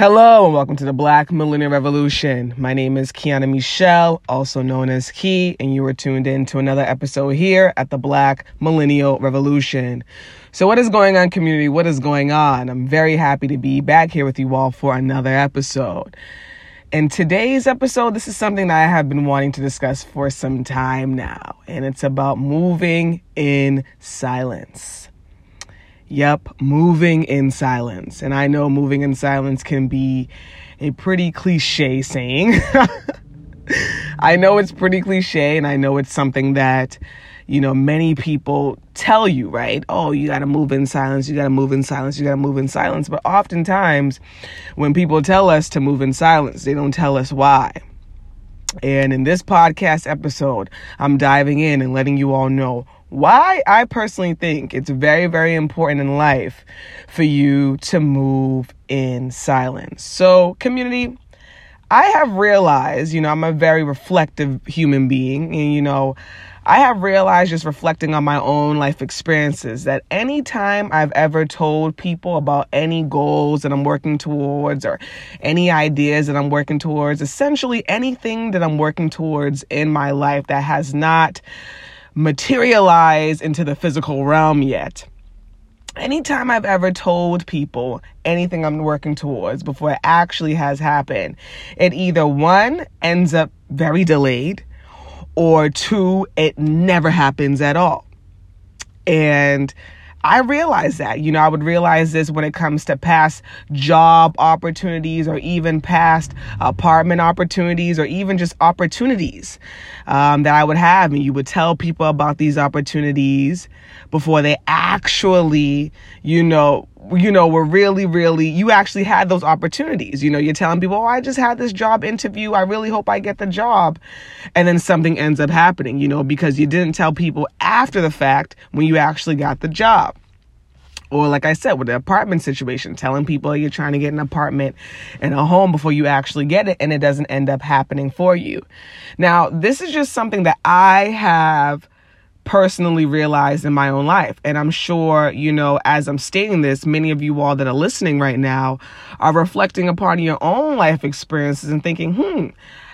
Hello 0.00 0.46
and 0.46 0.54
welcome 0.54 0.76
to 0.76 0.86
the 0.86 0.94
Black 0.94 1.30
Millennial 1.30 1.70
Revolution. 1.70 2.54
My 2.56 2.72
name 2.72 2.96
is 2.96 3.12
Kiana 3.12 3.46
Michelle, 3.46 4.22
also 4.30 4.62
known 4.62 4.88
as 4.88 5.10
Key, 5.10 5.56
and 5.60 5.74
you 5.74 5.84
are 5.84 5.92
tuned 5.92 6.26
in 6.26 6.46
to 6.46 6.58
another 6.58 6.80
episode 6.80 7.34
here 7.34 7.74
at 7.76 7.90
the 7.90 7.98
Black 7.98 8.46
Millennial 8.60 9.18
Revolution. 9.18 10.02
So, 10.52 10.66
what 10.66 10.78
is 10.78 10.88
going 10.88 11.18
on, 11.18 11.28
community? 11.28 11.68
What 11.68 11.86
is 11.86 12.00
going 12.00 12.32
on? 12.32 12.70
I'm 12.70 12.88
very 12.88 13.14
happy 13.14 13.46
to 13.48 13.58
be 13.58 13.82
back 13.82 14.10
here 14.10 14.24
with 14.24 14.38
you 14.38 14.54
all 14.54 14.70
for 14.70 14.96
another 14.96 15.36
episode. 15.36 16.16
In 16.92 17.10
today's 17.10 17.66
episode, 17.66 18.14
this 18.14 18.26
is 18.26 18.38
something 18.38 18.68
that 18.68 18.82
I 18.82 18.88
have 18.88 19.06
been 19.06 19.26
wanting 19.26 19.52
to 19.52 19.60
discuss 19.60 20.02
for 20.02 20.30
some 20.30 20.64
time 20.64 21.14
now, 21.14 21.56
and 21.66 21.84
it's 21.84 22.02
about 22.02 22.38
moving 22.38 23.20
in 23.36 23.84
silence. 23.98 25.09
Yep, 26.12 26.60
moving 26.60 27.22
in 27.22 27.52
silence. 27.52 28.20
And 28.20 28.34
I 28.34 28.48
know 28.48 28.68
moving 28.68 29.02
in 29.02 29.14
silence 29.14 29.62
can 29.62 29.86
be 29.86 30.28
a 30.80 30.90
pretty 30.90 31.30
cliche 31.30 32.02
saying. 32.02 32.60
I 34.18 34.34
know 34.34 34.58
it's 34.58 34.72
pretty 34.72 35.02
cliche, 35.02 35.56
and 35.56 35.68
I 35.68 35.76
know 35.76 35.98
it's 35.98 36.12
something 36.12 36.54
that, 36.54 36.98
you 37.46 37.60
know, 37.60 37.72
many 37.74 38.16
people 38.16 38.76
tell 38.94 39.28
you, 39.28 39.48
right? 39.50 39.84
Oh, 39.88 40.10
you 40.10 40.26
gotta 40.26 40.46
move 40.46 40.72
in 40.72 40.84
silence, 40.84 41.28
you 41.28 41.36
gotta 41.36 41.48
move 41.48 41.70
in 41.70 41.84
silence, 41.84 42.18
you 42.18 42.24
gotta 42.24 42.36
move 42.36 42.58
in 42.58 42.66
silence. 42.66 43.08
But 43.08 43.20
oftentimes, 43.24 44.18
when 44.74 44.92
people 44.92 45.22
tell 45.22 45.48
us 45.48 45.68
to 45.68 45.80
move 45.80 46.02
in 46.02 46.12
silence, 46.12 46.64
they 46.64 46.74
don't 46.74 46.92
tell 46.92 47.16
us 47.16 47.32
why. 47.32 47.70
And 48.82 49.12
in 49.12 49.22
this 49.22 49.42
podcast 49.42 50.10
episode, 50.10 50.70
I'm 50.98 51.18
diving 51.18 51.60
in 51.60 51.80
and 51.80 51.92
letting 51.92 52.16
you 52.16 52.32
all 52.32 52.48
know 52.48 52.84
why 53.10 53.62
I 53.66 53.84
personally 53.84 54.34
think 54.34 54.72
it's 54.72 54.90
very, 54.90 55.26
very 55.26 55.54
important 55.54 56.00
in 56.00 56.16
life 56.16 56.64
for 57.08 57.22
you 57.22 57.76
to 57.78 58.00
move 58.00 58.72
in 58.88 59.30
silence. 59.30 60.02
So, 60.02 60.56
community, 60.60 61.18
I 61.90 62.04
have 62.04 62.32
realized, 62.32 63.12
you 63.12 63.20
know, 63.20 63.30
I'm 63.30 63.42
a 63.42 63.52
very 63.52 63.82
reflective 63.82 64.64
human 64.66 65.08
being, 65.08 65.54
and, 65.54 65.74
you 65.74 65.82
know, 65.82 66.14
I 66.66 66.78
have 66.78 67.02
realized 67.02 67.50
just 67.50 67.64
reflecting 67.64 68.14
on 68.14 68.22
my 68.22 68.38
own 68.38 68.78
life 68.78 69.02
experiences 69.02 69.84
that 69.84 70.04
anytime 70.10 70.90
I've 70.92 71.10
ever 71.12 71.46
told 71.46 71.96
people 71.96 72.36
about 72.36 72.68
any 72.72 73.02
goals 73.02 73.62
that 73.62 73.72
I'm 73.72 73.82
working 73.82 74.18
towards 74.18 74.84
or 74.84 75.00
any 75.40 75.70
ideas 75.70 76.26
that 76.28 76.36
I'm 76.36 76.50
working 76.50 76.78
towards, 76.78 77.22
essentially 77.22 77.82
anything 77.88 78.50
that 78.52 78.62
I'm 78.62 78.78
working 78.78 79.10
towards 79.10 79.64
in 79.70 79.90
my 79.90 80.10
life 80.12 80.46
that 80.48 80.62
has 80.62 80.94
not 80.94 81.40
materialize 82.14 83.40
into 83.40 83.64
the 83.64 83.74
physical 83.74 84.24
realm 84.24 84.62
yet. 84.62 85.06
Anytime 85.96 86.50
I've 86.50 86.64
ever 86.64 86.92
told 86.92 87.46
people 87.46 88.00
anything 88.24 88.64
I'm 88.64 88.78
working 88.78 89.14
towards 89.14 89.62
before 89.62 89.92
it 89.92 89.98
actually 90.04 90.54
has 90.54 90.78
happened, 90.78 91.36
it 91.76 91.92
either 91.92 92.26
one 92.26 92.86
ends 93.02 93.34
up 93.34 93.50
very 93.70 94.04
delayed 94.04 94.64
or 95.34 95.68
two, 95.68 96.26
it 96.36 96.58
never 96.58 97.10
happens 97.10 97.60
at 97.60 97.76
all. 97.76 98.06
And 99.06 99.72
I 100.22 100.40
realize 100.40 100.98
that. 100.98 101.20
You 101.20 101.32
know, 101.32 101.40
I 101.40 101.48
would 101.48 101.62
realize 101.62 102.12
this 102.12 102.30
when 102.30 102.44
it 102.44 102.52
comes 102.52 102.84
to 102.86 102.96
past 102.96 103.42
job 103.72 104.34
opportunities 104.38 105.26
or 105.26 105.38
even 105.38 105.80
past 105.80 106.34
apartment 106.60 107.20
opportunities 107.20 107.98
or 107.98 108.04
even 108.04 108.36
just 108.36 108.54
opportunities 108.60 109.58
um, 110.10 110.42
that 110.42 110.54
I 110.54 110.64
would 110.64 110.76
have. 110.76 111.12
And 111.12 111.22
you 111.22 111.32
would 111.32 111.46
tell 111.46 111.74
people 111.76 112.06
about 112.06 112.36
these 112.38 112.58
opportunities 112.58 113.68
before 114.10 114.42
they 114.42 114.56
actually, 114.66 115.92
you 116.22 116.42
know, 116.42 116.88
you 117.14 117.30
know, 117.30 117.48
were 117.48 117.64
really, 117.64 118.04
really, 118.04 118.48
you 118.48 118.70
actually 118.70 119.04
had 119.04 119.28
those 119.28 119.42
opportunities. 119.42 120.22
You 120.22 120.30
know, 120.30 120.38
you're 120.38 120.52
telling 120.52 120.80
people, 120.80 120.96
oh, 120.96 121.04
I 121.04 121.20
just 121.20 121.38
had 121.38 121.58
this 121.58 121.72
job 121.72 122.04
interview. 122.04 122.52
I 122.52 122.62
really 122.62 122.90
hope 122.90 123.08
I 123.08 123.20
get 123.20 123.38
the 123.38 123.46
job. 123.46 123.98
And 124.54 124.68
then 124.68 124.78
something 124.78 125.18
ends 125.18 125.40
up 125.40 125.48
happening, 125.48 125.98
you 125.98 126.08
know, 126.08 126.22
because 126.22 126.58
you 126.58 126.66
didn't 126.66 126.94
tell 126.94 127.12
people 127.12 127.48
after 127.60 128.00
the 128.00 128.10
fact 128.10 128.56
when 128.72 128.86
you 128.86 128.96
actually 128.96 129.36
got 129.36 129.60
the 129.60 129.68
job. 129.68 130.16
Or, 131.10 131.28
like 131.28 131.44
I 131.44 131.54
said, 131.54 131.72
with 131.74 131.88
the 131.88 131.96
apartment 131.96 132.42
situation, 132.42 132.94
telling 132.94 133.26
people 133.26 133.56
you're 133.56 133.68
trying 133.70 133.92
to 133.92 133.98
get 133.98 134.12
an 134.12 134.20
apartment 134.20 134.76
and 135.20 135.34
a 135.34 135.44
home 135.44 135.72
before 135.72 135.92
you 135.92 136.06
actually 136.06 136.44
get 136.44 136.68
it, 136.68 136.76
and 136.78 136.92
it 136.92 136.98
doesn't 136.98 137.26
end 137.26 137.50
up 137.50 137.62
happening 137.62 138.10
for 138.10 138.36
you. 138.36 138.64
Now, 139.18 139.50
this 139.50 139.80
is 139.80 139.92
just 139.92 140.12
something 140.12 140.44
that 140.44 140.58
I 140.64 141.08
have 141.08 141.88
personally 142.44 143.06
realized 143.06 143.64
in 143.64 143.72
my 143.72 143.88
own 143.88 144.06
life. 144.06 144.40
And 144.44 144.58
I'm 144.58 144.70
sure, 144.70 145.30
you 145.30 145.52
know, 145.52 145.78
as 145.84 146.08
I'm 146.08 146.18
stating 146.18 146.62
this, 146.62 146.86
many 146.86 147.10
of 147.10 147.22
you 147.22 147.40
all 147.40 147.54
that 147.56 147.66
are 147.66 147.74
listening 147.74 148.18
right 148.18 148.38
now 148.38 148.78
are 149.20 149.32
reflecting 149.32 149.88
upon 149.88 150.18
your 150.18 150.42
own 150.42 150.76
life 150.76 151.04
experiences 151.04 151.70
and 151.70 151.82
thinking, 151.82 152.14
hmm, 152.14 152.48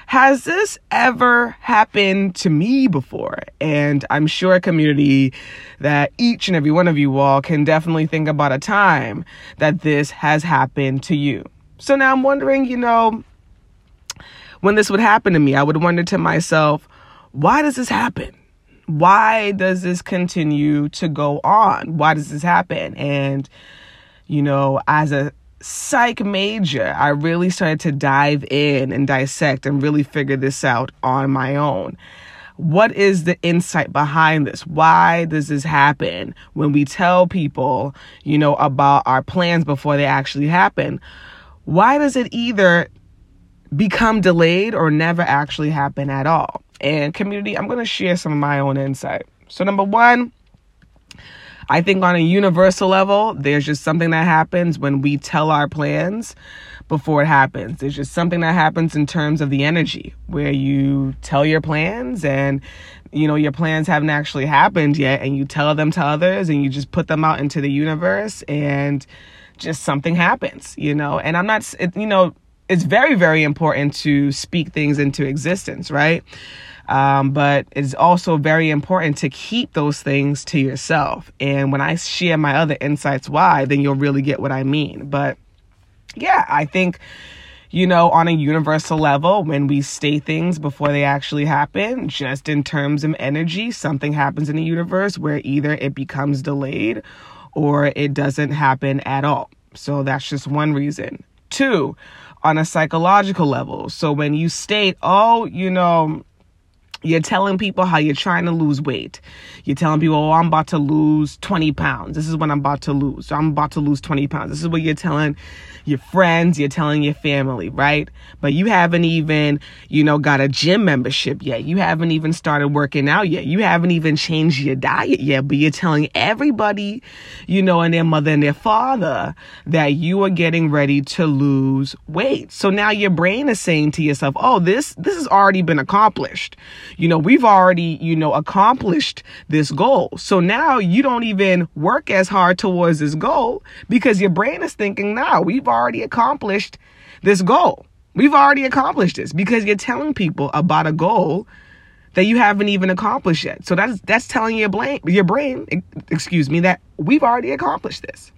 has 0.07 0.45
this 0.45 0.79
ever 0.91 1.51
happened 1.61 2.35
to 2.37 2.51
me 2.51 2.89
before? 2.89 3.39
And 3.61 4.05
I'm 4.11 4.27
sure, 4.27 4.55
a 4.55 4.61
community, 4.61 5.33
that 5.81 6.13
each 6.19 6.49
and 6.49 6.57
every 6.57 6.71
one 6.71 6.89
of 6.89 6.97
you 6.97 7.19
all 7.19 7.43
can 7.43 7.65
definitely 7.65 8.07
think 8.07 8.29
about 8.29 8.53
a 8.53 8.59
time 8.59 9.25
that 9.59 9.83
this 9.83 10.11
has 10.11 10.43
happened 10.43 11.03
to 11.05 11.17
you. 11.17 11.45
So 11.79 11.97
now 11.97 12.13
I'm 12.13 12.23
wondering, 12.23 12.65
you 12.65 12.77
know, 12.77 13.23
when 14.61 14.75
this 14.75 14.91
would 14.91 15.01
happen 15.01 15.35
to 15.35 15.39
me, 15.39 15.55
I 15.55 15.63
would 15.63 15.83
wonder 15.83 16.03
to 16.05 16.19
myself, 16.19 16.89
why 17.33 17.63
does 17.63 17.77
this 17.77 17.89
happen? 17.89 18.35
why 18.87 19.51
does 19.53 19.83
this 19.83 20.01
continue 20.01 20.89
to 20.91 21.09
go 21.09 21.41
on? 21.43 21.97
Why 21.97 22.15
does 22.15 22.31
this 22.31 22.43
happen? 22.43 22.95
And, 22.97 23.49
you 24.27 24.43
know, 24.43 24.81
as 24.87 25.13
a 25.13 25.33
psych 25.61 26.25
major, 26.25 26.95
I 26.97 27.09
really 27.09 27.51
started 27.51 27.81
to 27.81 27.93
dive 27.93 28.45
in 28.51 28.93
and 28.93 29.07
dissect 29.07 29.67
and 29.67 29.83
really 29.83 30.03
figure 30.03 30.37
this 30.37 30.65
out 30.65 30.93
on 31.03 31.31
my 31.31 31.57
own. 31.57 31.97
What 32.57 32.93
is 32.93 33.25
the 33.25 33.39
insight 33.43 33.93
behind 33.93 34.47
this? 34.47 34.67
Why 34.67 35.27
does 35.27 35.49
this 35.49 35.63
happen 35.63 36.35
when 36.55 36.73
we 36.73 36.85
tell 36.85 37.27
people, 37.27 37.95
you 38.25 38.39
know, 38.39 38.55
about 38.55 39.03
our 39.05 39.23
plans 39.23 39.65
before 39.65 39.97
they 39.97 40.07
actually 40.07 40.47
happen? 40.47 41.01
Why 41.65 41.99
does 41.99 42.17
it 42.17 42.29
either 42.33 42.89
become 43.75 44.23
delayed 44.23 44.75
or 44.75 44.91
never 44.91 45.23
actually 45.23 45.71
happen 45.71 46.09
at 46.09 46.27
all? 46.27 46.63
and 46.81 47.15
community, 47.15 47.57
I'm 47.57 47.67
going 47.67 47.79
to 47.79 47.85
share 47.85 48.17
some 48.17 48.33
of 48.33 48.39
my 48.39 48.59
own 48.59 48.77
insight. 48.77 49.27
So, 49.49 49.65
number 49.65 49.85
one, 49.85 50.33
I 51.69 51.83
think 51.83 52.03
on 52.05 52.15
a 52.15 52.21
universal 52.21 52.89
level, 52.89 53.35
there's 53.35 53.67
just 53.67 53.83
something 53.83 54.11
that 54.11 54.25
happens 54.25 54.79
when 54.79 55.01
we 55.01 55.17
tell 55.17 55.51
our 55.51 55.69
plans 55.69 56.35
before 56.89 57.23
it 57.23 57.27
happens. 57.27 57.81
There's 57.81 57.97
just 57.97 58.13
something 58.13 58.41
that 58.41 58.55
happens 58.55 58.95
in 58.95 59.07
terms 59.07 59.41
of 59.41 59.51
the 59.51 59.65
energy 59.65 60.15
where 60.27 60.53
you 60.53 61.15
tell 61.23 61.45
your 61.45 61.61
plans 61.61 62.25
and 62.25 62.61
you 63.13 63.27
know 63.27 63.35
your 63.35 63.53
plans 63.53 63.87
haven't 63.87 64.11
actually 64.11 64.47
happened 64.47 64.97
yet 64.97 65.23
and 65.23 65.37
you 65.37 65.45
tell 65.45 65.75
them 65.75 65.91
to 65.93 66.01
others 66.01 66.49
and 66.49 66.63
you 66.63 66.71
just 66.71 66.91
put 66.93 67.09
them 67.09 67.25
out 67.25 67.41
into 67.41 67.61
the 67.61 67.71
universe 67.71 68.43
and 68.43 69.07
just 69.59 69.83
something 69.83 70.15
happens, 70.15 70.75
you 70.77 70.95
know. 70.95 71.19
And 71.19 71.37
I'm 71.37 71.47
not 71.47 71.75
you 71.97 72.07
know, 72.07 72.35
it's 72.69 72.85
very 72.85 73.15
very 73.15 73.43
important 73.43 73.95
to 73.97 74.31
speak 74.31 74.73
things 74.73 74.99
into 74.99 75.25
existence, 75.25 75.91
right? 75.91 76.23
Um, 76.89 77.33
but 77.33 77.67
it's 77.73 77.95
also 77.95 78.37
very 78.37 78.71
important 78.71 79.17
to 79.19 79.29
keep 79.29 79.73
those 79.73 80.03
things 80.03 80.45
to 80.47 80.59
yourself. 80.59 81.33
And 81.41 81.73
when 81.73 81.81
I 81.81 81.97
share 81.97 82.39
my 82.39 82.57
other 82.57 82.77
insights 82.81 83.29
why, 83.29 83.65
then 83.65 83.81
you'll 83.81 83.95
really 83.95 84.23
get 84.23 84.41
what 84.41 84.53
I 84.53 84.63
mean. 84.63 85.11
But 85.11 85.37
yeah, 86.15 86.45
I 86.49 86.65
think 86.65 86.99
you 87.71 87.87
know, 87.87 88.11
on 88.11 88.29
a 88.29 88.33
universal 88.33 88.97
level, 88.97 89.45
when 89.45 89.67
we 89.67 89.83
state 89.83 90.25
things 90.25 90.59
before 90.59 90.89
they 90.89 91.05
actually 91.05 91.45
happen, 91.45 92.09
just 92.09 92.49
in 92.49 92.63
terms 92.63 93.05
of 93.05 93.15
energy, 93.19 93.71
something 93.71 94.13
happens 94.13 94.49
in 94.49 94.57
the 94.57 94.63
universe 94.63 95.19
where 95.19 95.41
either 95.45 95.75
it 95.75 95.95
becomes 95.95 96.43
delayed 96.43 97.03
or 97.55 97.93
it 97.97 98.15
doesn't 98.15 98.53
happen 98.53 99.01
at 99.01 99.25
all. 99.25 99.51
So 99.75 100.03
that's 100.03 100.29
just 100.29 100.47
one 100.47 100.73
reason. 100.73 101.23
Two, 101.51 101.97
on 102.43 102.57
a 102.59 102.65
psychological 102.65 103.47
level. 103.47 103.89
So 103.89 104.13
when 104.13 104.35
you 104.35 104.49
state, 104.49 104.97
oh, 105.03 105.47
you 105.47 105.71
know, 105.71 106.25
you're 107.03 107.21
telling 107.21 107.59
people 107.59 107.85
how 107.85 107.99
you're 107.99 108.15
trying 108.15 108.45
to 108.47 108.53
lose 108.53 108.81
weight. 108.81 109.21
You're 109.65 109.77
telling 109.77 110.01
people, 110.01 110.17
oh, 110.17 110.33
I'm 110.33 110.47
about 110.47 110.69
to 110.69 110.79
lose 110.79 111.37
20 111.39 111.73
pounds. 111.73 112.17
This 112.17 112.29
is 112.29 112.37
what 112.37 112.51
I'm 112.51 112.59
about 112.59 112.81
to 112.83 112.93
lose. 112.93 113.31
I'm 113.31 113.49
about 113.49 113.73
to 113.73 113.81
lose 113.81 114.01
20 114.01 114.27
pounds. 114.29 114.51
This 114.51 114.61
is 114.61 114.69
what 114.69 114.83
you're 114.83 114.95
telling 114.95 115.37
your 115.87 115.99
friends, 115.99 116.59
you're 116.59 116.69
telling 116.69 117.03
your 117.03 117.15
family, 117.15 117.69
right? 117.69 118.11
But 118.41 118.53
you 118.53 118.67
haven't 118.67 119.05
even, 119.05 119.61
you 119.89 120.03
know, 120.03 120.19
got 120.19 120.41
a 120.41 120.49
gym 120.49 120.85
membership 120.85 121.43
yet. 121.43 121.65
You 121.65 121.79
haven't 121.79 122.11
even 122.11 122.33
started 122.33 122.69
working 122.69 123.09
out 123.09 123.29
yet. 123.29 123.47
You 123.47 123.63
haven't 123.63 123.93
even 123.93 124.17
changed 124.17 124.59
your 124.59 124.75
diet 124.75 125.21
yet, 125.21 125.47
but 125.47 125.57
you're 125.57 125.71
telling 125.71 126.09
everybody, 126.15 127.03
you 127.47 127.63
know, 127.63 127.81
and 127.81 127.95
their 127.95 128.05
mother 128.05 128.33
and 128.33 128.43
their 128.43 128.53
father 128.53 129.35
that 129.67 129.93
you 129.95 130.25
are 130.25 130.31
getting 130.31 130.71
ready 130.71 131.03
to 131.03 131.27
lose 131.27 131.95
weight. 132.09 132.51
So 132.51 132.69
now 132.69 132.91
your 132.91 133.11
brain 133.11 133.49
is 133.49 133.61
saying 133.61 133.93
to 133.93 134.03
yourself, 134.03 134.35
oh, 134.39 134.59
this, 134.59 134.95
this 134.99 135.15
has 135.15 135.29
already 135.29 135.63
been 135.63 135.79
accomplished. 135.79 136.57
You 136.97 137.09
know, 137.09 137.19
we've 137.19 137.45
already, 137.45 137.99
you 138.01 138.17
know, 138.17 138.33
accomplished 138.33 139.23
this 139.49 139.71
goal. 139.71 140.11
So 140.17 140.41
now 140.41 140.79
you 140.79 141.03
don't 141.03 141.25
even 141.25 141.69
work 141.75 142.11
as 142.11 142.29
hard 142.29 142.59
towards 142.59 142.99
this 142.99 143.15
goal 143.15 143.63
because 143.89 144.21
your 144.21 144.31
brain 144.31 144.63
is 144.63 144.75
thinking, 144.75 145.15
now 145.15 145.41
we've 145.43 145.69
already 145.69 146.03
accomplished 146.03 146.79
this 147.23 147.43
goal. 147.43 147.87
We've 148.15 148.35
already 148.35 148.65
accomplished 148.65 149.17
this 149.17 149.33
because 149.33 149.65
you're 149.65 149.77
telling 149.77 150.15
people 150.15 150.51
about 150.55 150.87
a 150.87 150.93
goal 150.93 151.47
that 152.15 152.25
you 152.25 152.39
haven't 152.39 152.71
even 152.71 152.89
accomplished 152.89 153.45
yet. 153.45 153.67
So 153.67 153.75
that's 153.75 154.01
that's 154.03 154.27
telling 154.27 154.57
your 154.57 154.71
brain, 154.71 155.01
your 155.05 155.25
brain, 155.25 155.83
excuse 156.11 156.49
me, 156.49 156.61
that 156.61 156.81
we've 156.97 157.23
already 157.23 157.53
accomplished 157.53 158.07
this. 158.07 158.33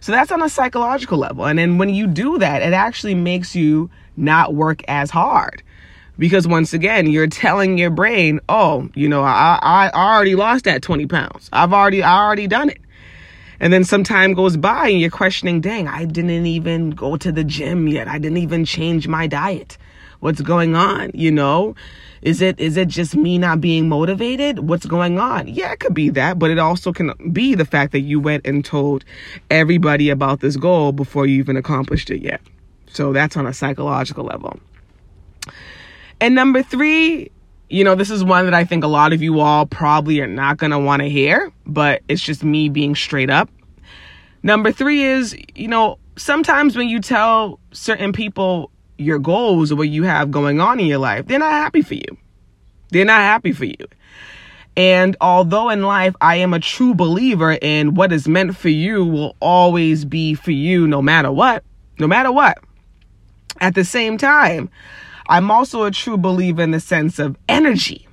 So 0.00 0.12
that's 0.12 0.30
on 0.30 0.42
a 0.42 0.48
psychological 0.48 1.18
level. 1.18 1.46
And 1.46 1.58
then 1.58 1.78
when 1.78 1.88
you 1.88 2.06
do 2.06 2.38
that, 2.38 2.60
it 2.60 2.74
actually 2.74 3.14
makes 3.14 3.56
you 3.56 3.90
not 4.16 4.54
work 4.54 4.82
as 4.88 5.10
hard. 5.10 5.62
Because 6.18 6.48
once 6.48 6.72
again, 6.72 7.06
you're 7.06 7.28
telling 7.28 7.78
your 7.78 7.90
brain, 7.90 8.40
oh, 8.48 8.88
you 8.94 9.08
know, 9.08 9.22
I, 9.22 9.58
I 9.62 9.90
already 9.90 10.34
lost 10.34 10.64
that 10.64 10.82
20 10.82 11.06
pounds. 11.06 11.48
I've 11.52 11.72
already, 11.72 12.02
I 12.02 12.24
already 12.24 12.46
done 12.46 12.70
it. 12.70 12.80
And 13.60 13.72
then 13.72 13.84
some 13.84 14.04
time 14.04 14.34
goes 14.34 14.56
by 14.56 14.88
and 14.88 15.00
you're 15.00 15.10
questioning, 15.10 15.60
dang, 15.60 15.88
I 15.88 16.04
didn't 16.04 16.46
even 16.46 16.90
go 16.90 17.16
to 17.16 17.32
the 17.32 17.44
gym 17.44 17.88
yet. 17.88 18.08
I 18.08 18.18
didn't 18.18 18.38
even 18.38 18.64
change 18.64 19.08
my 19.08 19.26
diet. 19.26 19.78
What's 20.20 20.40
going 20.40 20.74
on? 20.74 21.12
You 21.14 21.30
know, 21.30 21.76
is 22.22 22.40
it, 22.40 22.58
is 22.58 22.76
it 22.76 22.88
just 22.88 23.14
me 23.14 23.38
not 23.38 23.60
being 23.60 23.88
motivated? 23.88 24.68
What's 24.68 24.86
going 24.86 25.18
on? 25.18 25.46
Yeah, 25.46 25.72
it 25.72 25.80
could 25.80 25.94
be 25.94 26.08
that, 26.10 26.38
but 26.38 26.50
it 26.50 26.58
also 26.58 26.92
can 26.92 27.12
be 27.32 27.54
the 27.54 27.64
fact 27.64 27.92
that 27.92 28.00
you 28.00 28.18
went 28.18 28.44
and 28.44 28.64
told 28.64 29.04
everybody 29.50 30.10
about 30.10 30.40
this 30.40 30.56
goal 30.56 30.90
before 30.90 31.26
you 31.26 31.38
even 31.38 31.56
accomplished 31.56 32.10
it 32.10 32.22
yet. 32.22 32.40
So 32.90 33.12
that's 33.12 33.36
on 33.36 33.46
a 33.46 33.54
psychological 33.54 34.24
level. 34.24 34.58
And 36.20 36.34
number 36.34 36.62
three, 36.62 37.30
you 37.68 37.84
know, 37.84 37.94
this 37.94 38.10
is 38.10 38.24
one 38.24 38.46
that 38.46 38.54
I 38.54 38.64
think 38.64 38.84
a 38.84 38.88
lot 38.88 39.12
of 39.12 39.22
you 39.22 39.40
all 39.40 39.66
probably 39.66 40.20
are 40.20 40.26
not 40.26 40.56
going 40.56 40.72
to 40.72 40.78
want 40.78 41.02
to 41.02 41.08
hear, 41.08 41.52
but 41.66 42.02
it's 42.08 42.22
just 42.22 42.42
me 42.42 42.68
being 42.68 42.94
straight 42.94 43.30
up. 43.30 43.50
Number 44.42 44.72
three 44.72 45.02
is, 45.02 45.36
you 45.54 45.68
know, 45.68 45.98
sometimes 46.16 46.76
when 46.76 46.88
you 46.88 47.00
tell 47.00 47.60
certain 47.72 48.12
people 48.12 48.70
your 48.96 49.18
goals 49.18 49.70
or 49.70 49.76
what 49.76 49.88
you 49.88 50.04
have 50.04 50.30
going 50.30 50.60
on 50.60 50.80
in 50.80 50.86
your 50.86 50.98
life, 50.98 51.26
they're 51.26 51.38
not 51.38 51.52
happy 51.52 51.82
for 51.82 51.94
you. 51.94 52.16
They're 52.90 53.04
not 53.04 53.20
happy 53.20 53.52
for 53.52 53.66
you. 53.66 53.76
And 54.76 55.16
although 55.20 55.70
in 55.70 55.82
life 55.82 56.14
I 56.20 56.36
am 56.36 56.54
a 56.54 56.60
true 56.60 56.94
believer 56.94 57.58
in 57.60 57.94
what 57.94 58.12
is 58.12 58.28
meant 58.28 58.56
for 58.56 58.68
you 58.68 59.04
will 59.04 59.36
always 59.40 60.04
be 60.04 60.34
for 60.34 60.52
you 60.52 60.86
no 60.86 61.02
matter 61.02 61.32
what, 61.32 61.64
no 61.98 62.06
matter 62.06 62.30
what. 62.30 62.58
At 63.60 63.74
the 63.74 63.84
same 63.84 64.18
time, 64.18 64.70
I'm 65.28 65.50
also 65.50 65.84
a 65.84 65.90
true 65.90 66.16
believer 66.16 66.62
in 66.62 66.70
the 66.70 66.80
sense 66.80 67.18
of 67.18 67.36
energy. 67.48 68.06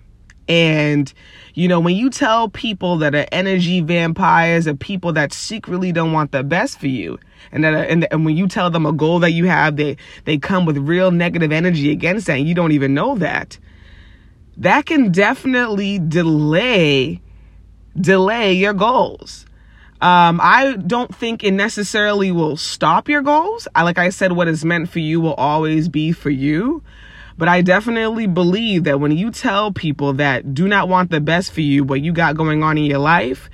And, 0.48 1.12
you 1.56 1.68
know, 1.68 1.80
when 1.80 1.96
you 1.96 2.10
tell 2.10 2.50
people 2.50 2.98
that 2.98 3.16
are 3.16 3.26
energy 3.32 3.82
vampires 3.82 4.68
or 4.68 4.76
people 4.76 5.14
that 5.14 5.34
secretly 5.34 5.92
don't 5.92 6.12
want 6.12 6.32
the 6.32 6.44
best 6.44 6.80
for 6.80 6.88
you, 6.88 7.18
and 7.52 7.64
that, 7.64 7.90
and, 7.90 8.08
and 8.12 8.26
when 8.26 8.38
you 8.38 8.48
tell 8.48 8.70
them 8.70 8.86
a 8.86 8.92
goal 8.92 9.20
that 9.20 9.32
you 9.32 9.46
have, 9.46 9.76
they, 9.76 9.98
they 10.26 10.38
come 10.38 10.66
with 10.66 10.78
real 10.78 11.10
negative 11.10 11.52
energy 11.52 11.92
against 11.92 12.28
that, 12.28 12.38
and 12.38 12.48
you 12.48 12.54
don't 12.54 12.74
even 12.74 12.94
know 12.94 13.16
that, 13.18 13.58
that 14.58 14.86
can 14.86 15.12
definitely 15.12 16.00
delay, 16.00 17.22
delay 18.00 18.54
your 18.54 18.74
goals. 18.74 19.46
Um, 20.02 20.40
I 20.44 20.76
don't 20.76 21.16
think 21.16 21.44
it 21.44 21.52
necessarily 21.52 22.32
will 22.32 22.58
stop 22.58 23.10
your 23.10 23.22
goals. 23.22 23.68
I, 23.74 23.84
like 23.84 23.98
I 23.98 24.10
said, 24.10 24.34
what 24.34 24.48
is 24.48 24.64
meant 24.64 24.90
for 24.90 25.00
you 25.00 25.20
will 25.22 25.34
always 25.36 25.90
be 25.90 26.12
for 26.12 26.30
you. 26.30 26.84
But 27.38 27.48
I 27.50 27.62
definitely 27.62 28.28
believe 28.28 28.86
that 28.86 29.00
when 29.00 29.12
you 29.12 29.30
tell 29.32 29.72
people 29.72 30.14
that 30.14 30.54
do 30.54 30.68
not 30.68 30.88
want 30.88 31.12
the 31.12 31.20
best 31.20 31.52
for 31.52 31.62
you, 31.62 31.84
what 31.84 32.02
you 32.02 32.14
got 32.14 32.38
going 32.38 32.64
on 32.64 32.78
in 32.78 32.86
your 32.86 33.00
life, 33.00 33.50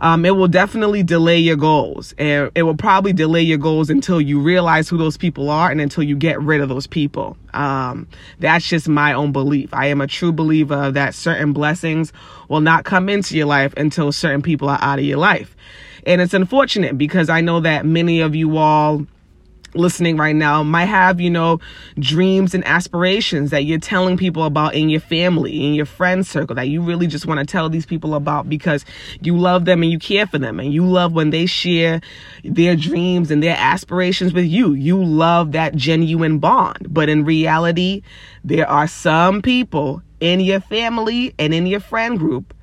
um, 0.00 0.24
it 0.24 0.32
will 0.32 0.48
definitely 0.48 1.02
delay 1.04 1.38
your 1.38 1.56
goals. 1.56 2.12
And 2.18 2.50
it 2.54 2.64
will 2.64 2.76
probably 2.76 3.12
delay 3.12 3.42
your 3.42 3.56
goals 3.56 3.88
until 3.88 4.20
you 4.20 4.40
realize 4.40 4.88
who 4.88 4.98
those 4.98 5.16
people 5.16 5.48
are 5.48 5.70
and 5.70 5.80
until 5.80 6.02
you 6.02 6.16
get 6.16 6.42
rid 6.42 6.60
of 6.60 6.68
those 6.68 6.86
people. 6.86 7.36
Um, 7.54 8.08
that's 8.40 8.68
just 8.68 8.88
my 8.88 9.12
own 9.12 9.32
belief. 9.32 9.72
I 9.72 9.86
am 9.86 10.00
a 10.00 10.06
true 10.08 10.32
believer 10.32 10.90
that 10.90 11.14
certain 11.14 11.52
blessings 11.52 12.12
will 12.48 12.60
not 12.60 12.84
come 12.84 13.08
into 13.08 13.36
your 13.36 13.46
life 13.46 13.72
until 13.76 14.10
certain 14.12 14.42
people 14.42 14.68
are 14.68 14.78
out 14.82 14.98
of 14.98 15.04
your 15.04 15.18
life. 15.18 15.56
And 16.04 16.20
it's 16.20 16.34
unfortunate 16.34 16.98
because 16.98 17.30
I 17.30 17.40
know 17.40 17.60
that 17.60 17.86
many 17.86 18.20
of 18.20 18.34
you 18.34 18.56
all 18.56 19.06
listening 19.74 20.16
right 20.16 20.36
now 20.36 20.62
might 20.62 20.86
have, 20.86 21.20
you 21.20 21.30
know, 21.30 21.60
dreams 21.98 22.54
and 22.54 22.66
aspirations 22.66 23.50
that 23.50 23.64
you're 23.64 23.78
telling 23.78 24.16
people 24.16 24.44
about 24.44 24.74
in 24.74 24.88
your 24.88 25.00
family, 25.00 25.66
in 25.66 25.74
your 25.74 25.86
friend 25.86 26.26
circle, 26.26 26.56
that 26.56 26.68
you 26.68 26.82
really 26.82 27.06
just 27.06 27.26
want 27.26 27.40
to 27.40 27.46
tell 27.46 27.68
these 27.68 27.86
people 27.86 28.14
about 28.14 28.48
because 28.48 28.84
you 29.20 29.36
love 29.36 29.64
them 29.64 29.82
and 29.82 29.90
you 29.90 29.98
care 29.98 30.26
for 30.26 30.38
them 30.38 30.60
and 30.60 30.72
you 30.72 30.84
love 30.84 31.12
when 31.12 31.30
they 31.30 31.46
share 31.46 32.00
their 32.44 32.76
dreams 32.76 33.30
and 33.30 33.42
their 33.42 33.56
aspirations 33.56 34.32
with 34.32 34.46
you. 34.46 34.72
You 34.74 35.02
love 35.02 35.52
that 35.52 35.74
genuine 35.74 36.38
bond. 36.38 36.92
But 36.92 37.08
in 37.08 37.24
reality, 37.24 38.02
there 38.44 38.68
are 38.68 38.88
some 38.88 39.42
people 39.42 40.02
in 40.20 40.40
your 40.40 40.60
family 40.60 41.34
and 41.38 41.52
in 41.52 41.66
your 41.66 41.80
friend 41.80 42.18
group 42.18 42.54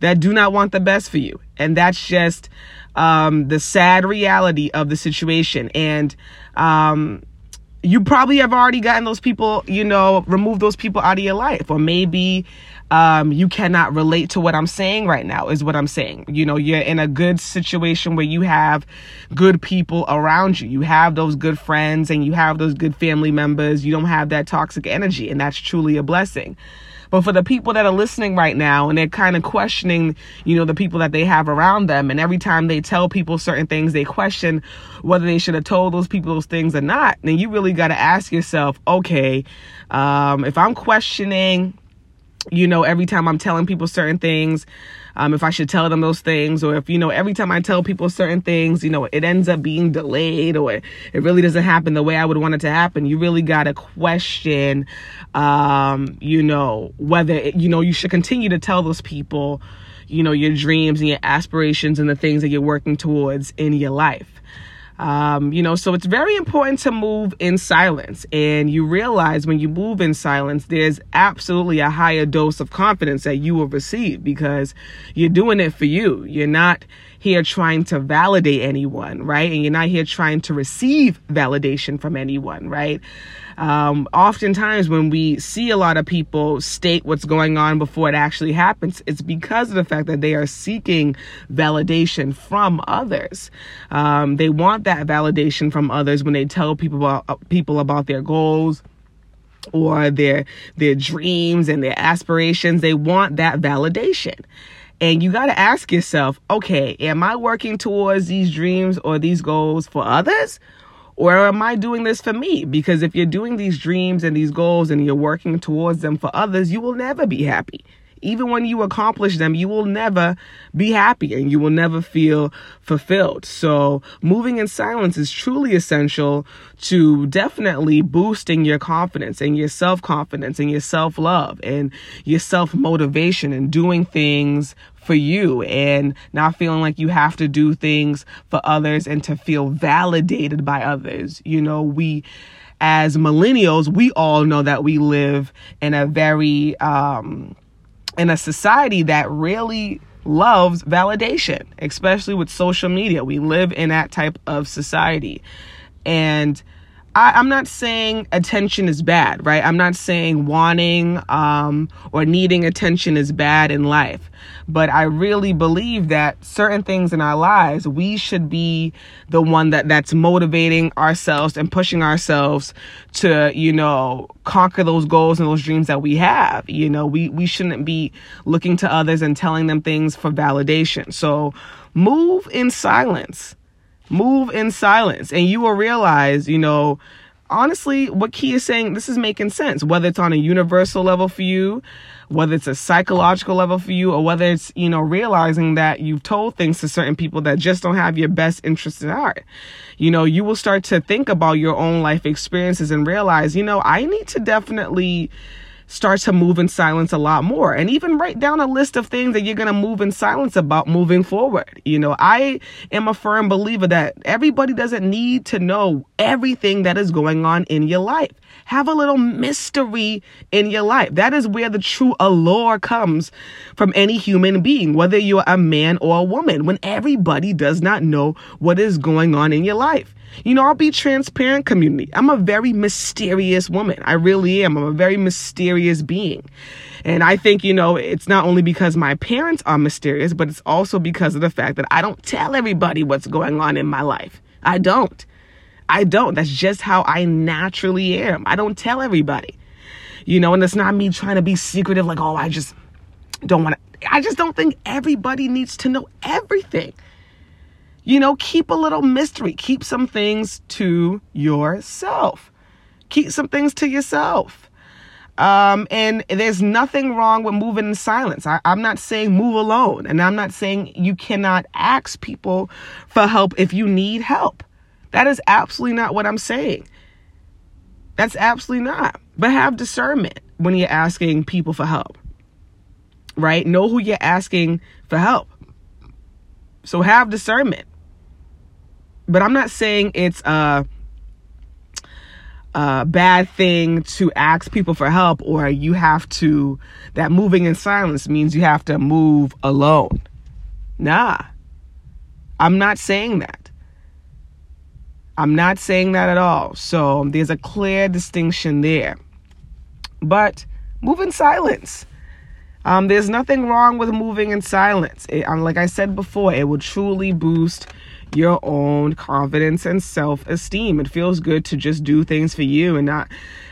that 0.00 0.20
do 0.20 0.32
not 0.32 0.52
want 0.52 0.72
the 0.72 0.80
best 0.80 1.10
for 1.10 1.18
you. 1.18 1.40
And 1.56 1.76
that's 1.76 2.06
just 2.06 2.48
um, 2.96 3.48
the 3.48 3.60
sad 3.60 4.04
reality 4.04 4.70
of 4.74 4.88
the 4.88 4.96
situation. 4.96 5.70
And 5.74 6.14
um, 6.56 7.22
you 7.82 8.00
probably 8.00 8.38
have 8.38 8.52
already 8.52 8.80
gotten 8.80 9.04
those 9.04 9.20
people, 9.20 9.62
you 9.66 9.84
know, 9.84 10.24
remove 10.26 10.58
those 10.58 10.76
people 10.76 11.00
out 11.00 11.18
of 11.18 11.24
your 11.24 11.34
life. 11.34 11.70
Or 11.70 11.78
maybe 11.78 12.44
um, 12.90 13.32
you 13.32 13.48
cannot 13.48 13.94
relate 13.94 14.30
to 14.30 14.40
what 14.40 14.54
I'm 14.54 14.66
saying 14.66 15.06
right 15.06 15.26
now, 15.26 15.48
is 15.48 15.62
what 15.62 15.76
I'm 15.76 15.86
saying. 15.86 16.24
You 16.28 16.46
know, 16.46 16.56
you're 16.56 16.80
in 16.80 16.98
a 16.98 17.08
good 17.08 17.38
situation 17.40 18.16
where 18.16 18.26
you 18.26 18.40
have 18.42 18.86
good 19.34 19.60
people 19.60 20.04
around 20.08 20.60
you. 20.60 20.68
You 20.68 20.80
have 20.80 21.14
those 21.14 21.36
good 21.36 21.58
friends 21.58 22.10
and 22.10 22.24
you 22.24 22.32
have 22.32 22.58
those 22.58 22.74
good 22.74 22.96
family 22.96 23.30
members. 23.30 23.84
You 23.84 23.92
don't 23.92 24.06
have 24.06 24.30
that 24.30 24.46
toxic 24.46 24.86
energy, 24.86 25.30
and 25.30 25.40
that's 25.40 25.56
truly 25.58 25.96
a 25.96 26.02
blessing. 26.02 26.56
But 27.10 27.22
for 27.22 27.32
the 27.32 27.42
people 27.42 27.72
that 27.72 27.86
are 27.86 27.92
listening 27.92 28.36
right 28.36 28.56
now 28.56 28.88
and 28.88 28.96
they're 28.98 29.08
kind 29.08 29.36
of 29.36 29.42
questioning, 29.42 30.16
you 30.44 30.56
know, 30.56 30.64
the 30.64 30.74
people 30.74 30.98
that 31.00 31.12
they 31.12 31.24
have 31.24 31.48
around 31.48 31.86
them, 31.86 32.10
and 32.10 32.20
every 32.20 32.38
time 32.38 32.68
they 32.68 32.80
tell 32.80 33.08
people 33.08 33.38
certain 33.38 33.66
things, 33.66 33.92
they 33.92 34.04
question 34.04 34.62
whether 35.02 35.26
they 35.26 35.38
should 35.38 35.54
have 35.54 35.64
told 35.64 35.94
those 35.94 36.08
people 36.08 36.34
those 36.34 36.46
things 36.46 36.74
or 36.74 36.80
not, 36.80 37.18
then 37.22 37.38
you 37.38 37.50
really 37.50 37.72
got 37.72 37.88
to 37.88 37.98
ask 37.98 38.32
yourself, 38.32 38.78
okay, 38.86 39.44
um, 39.90 40.44
if 40.44 40.58
I'm 40.58 40.74
questioning, 40.74 41.76
you 42.50 42.66
know, 42.66 42.84
every 42.84 43.06
time 43.06 43.26
I'm 43.28 43.38
telling 43.38 43.66
people 43.66 43.86
certain 43.86 44.18
things, 44.18 44.66
um, 45.16 45.32
if 45.34 45.42
I 45.42 45.50
should 45.50 45.68
tell 45.68 45.88
them 45.88 46.00
those 46.00 46.20
things, 46.20 46.62
or 46.62 46.76
if, 46.76 46.88
you 46.88 46.98
know, 46.98 47.10
every 47.10 47.34
time 47.34 47.50
I 47.50 47.60
tell 47.60 47.82
people 47.82 48.10
certain 48.10 48.42
things, 48.42 48.84
you 48.84 48.90
know, 48.90 49.06
it 49.06 49.24
ends 49.24 49.48
up 49.48 49.62
being 49.62 49.92
delayed 49.92 50.56
or 50.56 50.72
it, 50.72 50.84
really 51.14 51.42
doesn't 51.42 51.62
happen 51.62 51.94
the 51.94 52.02
way 52.02 52.16
I 52.16 52.24
would 52.24 52.36
want 52.36 52.54
it 52.54 52.60
to 52.62 52.70
happen. 52.70 53.06
You 53.06 53.18
really 53.18 53.42
got 53.42 53.64
to 53.64 53.74
question, 53.74 54.86
um, 55.34 56.18
you 56.20 56.42
know, 56.42 56.92
whether, 56.98 57.34
it, 57.34 57.56
you 57.56 57.68
know, 57.68 57.80
you 57.80 57.92
should 57.92 58.10
continue 58.10 58.50
to 58.50 58.58
tell 58.58 58.82
those 58.82 59.00
people, 59.00 59.62
you 60.06 60.22
know, 60.22 60.32
your 60.32 60.54
dreams 60.54 61.00
and 61.00 61.08
your 61.08 61.18
aspirations 61.22 61.98
and 61.98 62.08
the 62.08 62.14
things 62.14 62.42
that 62.42 62.48
you're 62.48 62.60
working 62.60 62.96
towards 62.96 63.52
in 63.56 63.72
your 63.72 63.90
life. 63.90 64.35
Um, 64.98 65.52
you 65.52 65.62
know, 65.62 65.74
so 65.74 65.94
it's 65.94 66.06
very 66.06 66.34
important 66.36 66.78
to 66.80 66.90
move 66.90 67.34
in 67.38 67.58
silence. 67.58 68.24
And 68.32 68.70
you 68.70 68.86
realize 68.86 69.46
when 69.46 69.58
you 69.58 69.68
move 69.68 70.00
in 70.00 70.14
silence, 70.14 70.66
there's 70.66 71.00
absolutely 71.12 71.80
a 71.80 71.90
higher 71.90 72.26
dose 72.26 72.60
of 72.60 72.70
confidence 72.70 73.24
that 73.24 73.36
you 73.36 73.54
will 73.54 73.68
receive 73.68 74.24
because 74.24 74.74
you're 75.14 75.28
doing 75.28 75.60
it 75.60 75.74
for 75.74 75.84
you. 75.84 76.24
You're 76.24 76.46
not 76.46 76.84
here 77.18 77.42
trying 77.42 77.84
to 77.84 77.98
validate 77.98 78.62
anyone, 78.62 79.22
right? 79.22 79.50
And 79.50 79.62
you're 79.62 79.72
not 79.72 79.88
here 79.88 80.04
trying 80.04 80.40
to 80.42 80.54
receive 80.54 81.20
validation 81.28 82.00
from 82.00 82.16
anyone, 82.16 82.68
right? 82.68 83.00
Um, 83.58 84.06
oftentimes, 84.12 84.88
when 84.88 85.08
we 85.08 85.38
see 85.38 85.70
a 85.70 85.76
lot 85.76 85.96
of 85.96 86.04
people 86.04 86.60
state 86.60 87.04
what's 87.04 87.24
going 87.24 87.56
on 87.56 87.78
before 87.78 88.08
it 88.08 88.14
actually 88.14 88.52
happens, 88.52 89.02
it's 89.06 89.22
because 89.22 89.70
of 89.70 89.76
the 89.76 89.84
fact 89.84 90.06
that 90.08 90.20
they 90.20 90.34
are 90.34 90.46
seeking 90.46 91.16
validation 91.52 92.34
from 92.34 92.82
others. 92.86 93.50
Um, 93.90 94.36
they 94.36 94.50
want 94.50 94.84
that 94.84 95.06
validation 95.06 95.72
from 95.72 95.90
others 95.90 96.22
when 96.22 96.34
they 96.34 96.44
tell 96.44 96.76
people 96.76 96.98
about 96.98 97.24
uh, 97.28 97.36
people 97.48 97.80
about 97.80 98.06
their 98.06 98.20
goals 98.20 98.82
or 99.72 100.10
their 100.10 100.44
their 100.76 100.94
dreams 100.94 101.68
and 101.68 101.82
their 101.82 101.98
aspirations. 101.98 102.82
They 102.82 102.94
want 102.94 103.36
that 103.36 103.60
validation. 103.60 104.40
And 105.00 105.22
you 105.22 105.30
got 105.30 105.46
to 105.46 105.58
ask 105.58 105.92
yourself, 105.92 106.40
okay, 106.50 106.96
am 107.00 107.22
I 107.22 107.36
working 107.36 107.76
towards 107.76 108.28
these 108.28 108.54
dreams 108.54 108.98
or 108.98 109.18
these 109.18 109.42
goals 109.42 109.86
for 109.86 110.04
others? 110.04 110.58
Or 111.16 111.36
am 111.36 111.60
I 111.62 111.76
doing 111.76 112.04
this 112.04 112.20
for 112.20 112.32
me? 112.32 112.64
Because 112.64 113.02
if 113.02 113.14
you're 113.14 113.26
doing 113.26 113.56
these 113.56 113.78
dreams 113.78 114.24
and 114.24 114.36
these 114.36 114.50
goals 114.50 114.90
and 114.90 115.04
you're 115.04 115.14
working 115.14 115.58
towards 115.58 116.00
them 116.00 116.16
for 116.16 116.30
others, 116.34 116.72
you 116.72 116.80
will 116.80 116.94
never 116.94 117.26
be 117.26 117.42
happy. 117.42 117.84
Even 118.22 118.50
when 118.50 118.64
you 118.64 118.82
accomplish 118.82 119.38
them, 119.38 119.54
you 119.54 119.68
will 119.68 119.84
never 119.84 120.36
be 120.74 120.90
happy 120.90 121.34
and 121.34 121.50
you 121.50 121.58
will 121.58 121.70
never 121.70 122.00
feel 122.00 122.52
fulfilled. 122.80 123.44
So, 123.44 124.02
moving 124.22 124.58
in 124.58 124.68
silence 124.68 125.16
is 125.16 125.30
truly 125.30 125.74
essential 125.74 126.46
to 126.82 127.26
definitely 127.26 128.02
boosting 128.02 128.64
your 128.64 128.78
confidence 128.78 129.40
and 129.40 129.56
your 129.56 129.68
self 129.68 130.02
confidence 130.02 130.58
and 130.58 130.70
your 130.70 130.80
self 130.80 131.18
love 131.18 131.60
and 131.62 131.92
your 132.24 132.40
self 132.40 132.74
motivation 132.74 133.52
and 133.52 133.70
doing 133.70 134.04
things 134.04 134.74
for 135.06 135.14
you 135.14 135.62
and 135.62 136.14
not 136.32 136.56
feeling 136.56 136.80
like 136.80 136.98
you 136.98 137.08
have 137.08 137.36
to 137.36 137.48
do 137.48 137.74
things 137.74 138.26
for 138.50 138.60
others 138.64 139.06
and 139.06 139.22
to 139.24 139.36
feel 139.36 139.68
validated 139.68 140.64
by 140.64 140.82
others. 140.82 141.40
You 141.44 141.62
know, 141.62 141.82
we 141.82 142.24
as 142.80 143.16
millennials, 143.16 143.88
we 143.88 144.10
all 144.12 144.44
know 144.44 144.62
that 144.62 144.84
we 144.84 144.98
live 144.98 145.52
in 145.80 145.94
a 145.94 146.06
very 146.06 146.78
um 146.80 147.56
in 148.18 148.30
a 148.30 148.36
society 148.36 149.02
that 149.04 149.30
really 149.30 150.00
loves 150.24 150.82
validation, 150.82 151.66
especially 151.78 152.34
with 152.34 152.50
social 152.50 152.88
media. 152.88 153.24
We 153.24 153.38
live 153.38 153.72
in 153.72 153.90
that 153.90 154.10
type 154.10 154.38
of 154.46 154.68
society. 154.68 155.42
And 156.04 156.62
I, 157.16 157.40
am 157.40 157.48
not 157.48 157.66
saying 157.66 158.28
attention 158.30 158.90
is 158.90 159.00
bad, 159.00 159.46
right? 159.46 159.64
I'm 159.64 159.78
not 159.78 159.96
saying 159.96 160.44
wanting 160.44 161.18
um, 161.30 161.88
or 162.12 162.26
needing 162.26 162.66
attention 162.66 163.16
is 163.16 163.32
bad 163.32 163.70
in 163.70 163.84
life. 163.84 164.30
But 164.68 164.90
I 164.90 165.04
really 165.04 165.54
believe 165.54 166.08
that 166.08 166.44
certain 166.44 166.82
things 166.82 167.14
in 167.14 167.22
our 167.22 167.34
lives, 167.34 167.88
we 167.88 168.18
should 168.18 168.50
be 168.50 168.92
the 169.30 169.40
one 169.40 169.70
that 169.70 169.88
that's 169.88 170.12
motivating 170.12 170.92
ourselves 170.98 171.56
and 171.56 171.72
pushing 171.72 172.02
ourselves 172.02 172.74
to, 173.14 173.50
you 173.54 173.72
know, 173.72 174.28
conquer 174.44 174.84
those 174.84 175.06
goals 175.06 175.40
and 175.40 175.48
those 175.48 175.62
dreams 175.62 175.86
that 175.86 176.02
we 176.02 176.16
have. 176.16 176.68
You 176.68 176.90
know, 176.90 177.06
we, 177.06 177.30
we 177.30 177.46
shouldn't 177.46 177.86
be 177.86 178.12
looking 178.44 178.76
to 178.76 178.92
others 178.92 179.22
and 179.22 179.34
telling 179.34 179.68
them 179.68 179.80
things 179.80 180.14
for 180.14 180.30
validation. 180.30 181.14
So 181.14 181.54
move 181.94 182.46
in 182.52 182.70
silence 182.70 183.56
Move 184.08 184.50
in 184.50 184.70
silence 184.70 185.32
and 185.32 185.46
you 185.46 185.60
will 185.60 185.72
realize, 185.72 186.48
you 186.48 186.58
know, 186.58 186.98
honestly, 187.50 188.10
what 188.10 188.32
Key 188.32 188.54
is 188.54 188.64
saying, 188.64 188.94
this 188.94 189.08
is 189.08 189.18
making 189.18 189.50
sense. 189.50 189.82
Whether 189.82 190.08
it's 190.08 190.18
on 190.18 190.32
a 190.32 190.36
universal 190.36 191.02
level 191.02 191.28
for 191.28 191.42
you, 191.42 191.82
whether 192.28 192.54
it's 192.54 192.66
a 192.66 192.74
psychological 192.74 193.54
level 193.54 193.78
for 193.78 193.92
you, 193.92 194.12
or 194.12 194.24
whether 194.24 194.44
it's, 194.44 194.72
you 194.74 194.88
know, 194.88 195.00
realizing 195.00 195.76
that 195.76 196.00
you've 196.00 196.22
told 196.22 196.56
things 196.56 196.80
to 196.80 196.88
certain 196.88 197.14
people 197.14 197.40
that 197.42 197.58
just 197.58 197.82
don't 197.82 197.96
have 197.96 198.18
your 198.18 198.28
best 198.28 198.64
interest 198.64 199.02
in 199.02 199.10
heart. 199.10 199.44
You 199.96 200.10
know, 200.10 200.24
you 200.24 200.42
will 200.44 200.56
start 200.56 200.84
to 200.84 201.00
think 201.00 201.28
about 201.28 201.54
your 201.54 201.76
own 201.76 202.02
life 202.02 202.26
experiences 202.26 202.90
and 202.90 203.06
realize, 203.06 203.54
you 203.54 203.62
know, 203.62 203.80
I 203.84 204.04
need 204.06 204.26
to 204.28 204.40
definitely 204.40 205.30
start 205.86 206.20
to 206.20 206.32
move 206.32 206.58
in 206.58 206.68
silence 206.68 207.12
a 207.12 207.18
lot 207.18 207.44
more 207.44 207.72
and 207.72 207.88
even 207.88 208.18
write 208.18 208.40
down 208.40 208.60
a 208.60 208.66
list 208.66 208.96
of 208.96 209.06
things 209.06 209.32
that 209.32 209.42
you're 209.42 209.54
going 209.54 209.66
to 209.66 209.72
move 209.72 210.00
in 210.00 210.10
silence 210.10 210.56
about 210.56 210.88
moving 210.88 211.22
forward. 211.22 211.80
You 211.84 211.98
know, 211.98 212.16
I 212.18 212.60
am 212.90 213.08
a 213.08 213.14
firm 213.14 213.48
believer 213.48 213.86
that 213.86 214.14
everybody 214.24 214.72
doesn't 214.72 215.08
need 215.08 215.46
to 215.46 215.58
know 215.58 216.06
everything 216.18 216.82
that 216.82 216.98
is 216.98 217.10
going 217.10 217.44
on 217.44 217.64
in 217.64 217.84
your 217.84 218.00
life. 218.00 218.32
Have 218.64 218.88
a 218.88 218.94
little 218.94 219.18
mystery 219.18 220.22
in 220.50 220.70
your 220.70 220.82
life. 220.82 221.10
That 221.12 221.32
is 221.32 221.46
where 221.46 221.70
the 221.70 221.78
true 221.78 222.16
allure 222.18 222.80
comes 222.80 223.30
from 223.76 223.92
any 223.94 224.18
human 224.18 224.62
being, 224.62 224.94
whether 224.94 225.18
you're 225.18 225.44
a 225.46 225.56
man 225.56 225.98
or 226.00 226.18
a 226.18 226.24
woman, 226.24 226.64
when 226.64 226.78
everybody 226.82 227.52
does 227.52 227.80
not 227.80 228.02
know 228.02 228.34
what 228.58 228.78
is 228.80 228.98
going 228.98 229.34
on 229.34 229.52
in 229.52 229.64
your 229.64 229.76
life. 229.76 230.15
You 230.44 230.54
know, 230.54 230.64
I'll 230.64 230.74
be 230.74 230.90
transparent, 230.90 231.66
community. 231.66 232.10
I'm 232.12 232.30
a 232.30 232.36
very 232.36 232.72
mysterious 232.72 233.70
woman. 233.70 233.98
I 234.02 234.12
really 234.12 234.64
am. 234.64 234.76
I'm 234.76 234.84
a 234.84 234.92
very 234.92 235.16
mysterious 235.16 236.02
being. 236.02 236.44
And 237.04 237.22
I 237.22 237.36
think, 237.36 237.64
you 237.64 237.72
know, 237.72 237.96
it's 237.96 238.28
not 238.28 238.44
only 238.44 238.62
because 238.62 238.96
my 238.96 239.14
parents 239.16 239.62
are 239.66 239.78
mysterious, 239.78 240.34
but 240.34 240.48
it's 240.48 240.62
also 240.66 240.98
because 240.98 241.34
of 241.34 241.40
the 241.40 241.50
fact 241.50 241.76
that 241.76 241.86
I 241.90 242.02
don't 242.02 242.22
tell 242.22 242.54
everybody 242.54 243.02
what's 243.02 243.26
going 243.26 243.60
on 243.60 243.76
in 243.76 243.86
my 243.86 244.02
life. 244.02 244.42
I 244.62 244.78
don't. 244.78 245.24
I 245.88 246.04
don't. 246.04 246.34
That's 246.34 246.48
just 246.48 246.80
how 246.80 247.04
I 247.06 247.24
naturally 247.24 248.18
am. 248.18 248.42
I 248.46 248.56
don't 248.56 248.76
tell 248.76 249.00
everybody. 249.00 249.56
You 250.24 250.40
know, 250.40 250.52
and 250.54 250.62
it's 250.64 250.74
not 250.74 250.94
me 250.94 251.10
trying 251.10 251.36
to 251.36 251.42
be 251.42 251.54
secretive, 251.54 252.06
like, 252.06 252.20
oh, 252.20 252.34
I 252.34 252.48
just 252.48 252.74
don't 253.44 253.62
want 253.62 253.76
to. 253.76 254.12
I 254.12 254.20
just 254.20 254.36
don't 254.36 254.56
think 254.56 254.76
everybody 254.84 255.48
needs 255.48 255.76
to 255.78 255.88
know 255.88 256.08
everything. 256.22 256.92
You 258.06 258.20
know, 258.20 258.36
keep 258.36 258.70
a 258.70 258.74
little 258.74 259.02
mystery. 259.02 259.52
Keep 259.52 259.82
some 259.82 260.06
things 260.06 260.62
to 260.68 261.20
yourself. 261.32 262.52
Keep 263.08 263.32
some 263.32 263.48
things 263.48 263.74
to 263.74 263.88
yourself. 263.88 264.70
Um, 265.38 265.88
and 265.90 266.24
there's 266.30 266.62
nothing 266.62 267.16
wrong 267.16 267.42
with 267.42 267.54
moving 267.54 267.88
in 267.88 267.94
silence. 267.96 268.46
I, 268.46 268.60
I'm 268.64 268.80
not 268.80 269.00
saying 269.00 269.32
move 269.32 269.56
alone, 269.56 270.06
and 270.06 270.22
I'm 270.22 270.36
not 270.36 270.52
saying 270.52 270.92
you 270.94 271.16
cannot 271.16 271.66
ask 271.74 272.20
people 272.20 272.70
for 273.08 273.26
help 273.26 273.54
if 273.58 273.72
you 273.72 273.88
need 273.88 274.22
help. 274.22 274.62
That 275.10 275.26
is 275.26 275.40
absolutely 275.48 275.96
not 275.96 276.14
what 276.14 276.26
I'm 276.26 276.38
saying. 276.38 276.86
That's 278.14 278.36
absolutely 278.36 278.84
not. 278.84 279.20
But 279.36 279.50
have 279.50 279.76
discernment 279.76 280.38
when 280.58 280.76
you're 280.76 280.88
asking 280.88 281.44
people 281.44 281.72
for 281.72 281.84
help, 281.84 282.16
right? 283.36 283.66
Know 283.66 283.88
who 283.88 283.98
you're 283.98 284.16
asking 284.20 284.80
for 285.08 285.18
help. 285.18 285.48
So 286.84 287.02
have 287.02 287.30
discernment. 287.30 287.84
But 289.28 289.42
I'm 289.42 289.52
not 289.52 289.70
saying 289.70 290.12
it's 290.14 290.40
a, 290.42 290.86
a 292.74 293.04
bad 293.04 293.48
thing 293.50 294.02
to 294.02 294.30
ask 294.36 294.70
people 294.70 294.94
for 294.94 295.10
help 295.10 295.42
or 295.42 295.68
you 295.68 295.92
have 295.94 296.28
to, 296.30 296.78
that 297.14 297.32
moving 297.32 297.64
in 297.64 297.74
silence 297.74 298.28
means 298.28 298.54
you 298.54 298.62
have 298.62 298.84
to 298.86 298.98
move 298.98 299.52
alone. 299.62 300.20
Nah, 300.98 301.38
I'm 302.60 302.78
not 302.78 302.98
saying 302.98 303.40
that. 303.40 303.70
I'm 305.38 305.54
not 305.54 305.78
saying 305.78 306.12
that 306.12 306.28
at 306.28 306.38
all. 306.38 306.74
So 306.74 307.24
there's 307.28 307.50
a 307.50 307.58
clear 307.58 308.08
distinction 308.08 308.80
there. 308.80 309.16
But 310.22 310.64
move 311.02 311.20
in 311.20 311.30
silence. 311.30 312.06
Um, 312.86 313.08
there's 313.08 313.28
nothing 313.28 313.66
wrong 313.66 313.98
with 313.98 314.10
moving 314.10 314.50
in 314.50 314.62
silence. 314.62 315.26
It, 315.28 315.42
um, 315.42 315.62
like 315.62 315.76
I 315.76 315.86
said 315.86 316.14
before, 316.14 316.54
it 316.54 316.68
will 316.68 316.78
truly 316.78 317.32
boost 317.32 317.88
your 318.34 318.58
own 318.62 319.14
confidence 319.14 319.86
and 319.86 320.02
self 320.02 320.46
esteem. 320.46 321.00
It 321.00 321.08
feels 321.08 321.40
good 321.40 321.64
to 321.66 321.76
just 321.76 322.04
do 322.04 322.24
things 322.24 322.54
for 322.54 322.62
you 322.62 322.96
and 322.96 323.06
not 323.06 323.28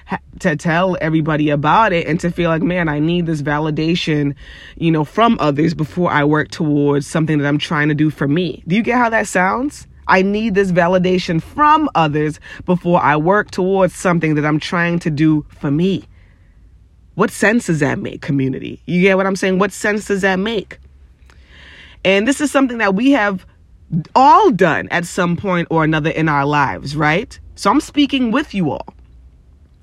ha- 0.06 0.20
to 0.40 0.56
tell 0.56 0.96
everybody 1.00 1.50
about 1.50 1.92
it 1.92 2.06
and 2.06 2.18
to 2.20 2.30
feel 2.30 2.50
like, 2.50 2.62
man, 2.62 2.88
I 2.88 2.98
need 2.98 3.26
this 3.26 3.42
validation, 3.42 4.34
you 4.76 4.90
know, 4.90 5.04
from 5.04 5.36
others 5.40 5.74
before 5.74 6.10
I 6.10 6.24
work 6.24 6.50
towards 6.50 7.06
something 7.06 7.38
that 7.38 7.46
I'm 7.46 7.58
trying 7.58 7.88
to 7.88 7.94
do 7.94 8.10
for 8.10 8.28
me. 8.28 8.62
Do 8.66 8.76
you 8.76 8.82
get 8.82 8.98
how 8.98 9.10
that 9.10 9.26
sounds? 9.26 9.86
I 10.06 10.22
need 10.22 10.54
this 10.54 10.70
validation 10.70 11.42
from 11.42 11.88
others 11.94 12.38
before 12.66 13.00
I 13.02 13.16
work 13.16 13.50
towards 13.50 13.94
something 13.94 14.34
that 14.34 14.44
I'm 14.44 14.60
trying 14.60 14.98
to 15.00 15.10
do 15.10 15.46
for 15.48 15.70
me. 15.70 16.04
What 17.14 17.30
sense 17.30 17.66
does 17.66 17.80
that 17.80 17.98
make, 17.98 18.20
community? 18.20 18.82
You 18.86 19.00
get 19.00 19.16
what 19.16 19.26
I'm 19.26 19.36
saying? 19.36 19.58
What 19.58 19.72
sense 19.72 20.06
does 20.06 20.22
that 20.22 20.36
make? 20.36 20.78
And 22.04 22.28
this 22.28 22.40
is 22.40 22.50
something 22.50 22.78
that 22.78 22.94
we 22.94 23.12
have 23.12 23.46
all 24.14 24.50
done 24.50 24.88
at 24.90 25.04
some 25.04 25.36
point 25.36 25.68
or 25.70 25.84
another 25.84 26.10
in 26.10 26.28
our 26.28 26.46
lives, 26.46 26.96
right? 26.96 27.38
So 27.54 27.70
I'm 27.70 27.80
speaking 27.80 28.30
with 28.30 28.54
you 28.54 28.70
all. 28.70 28.94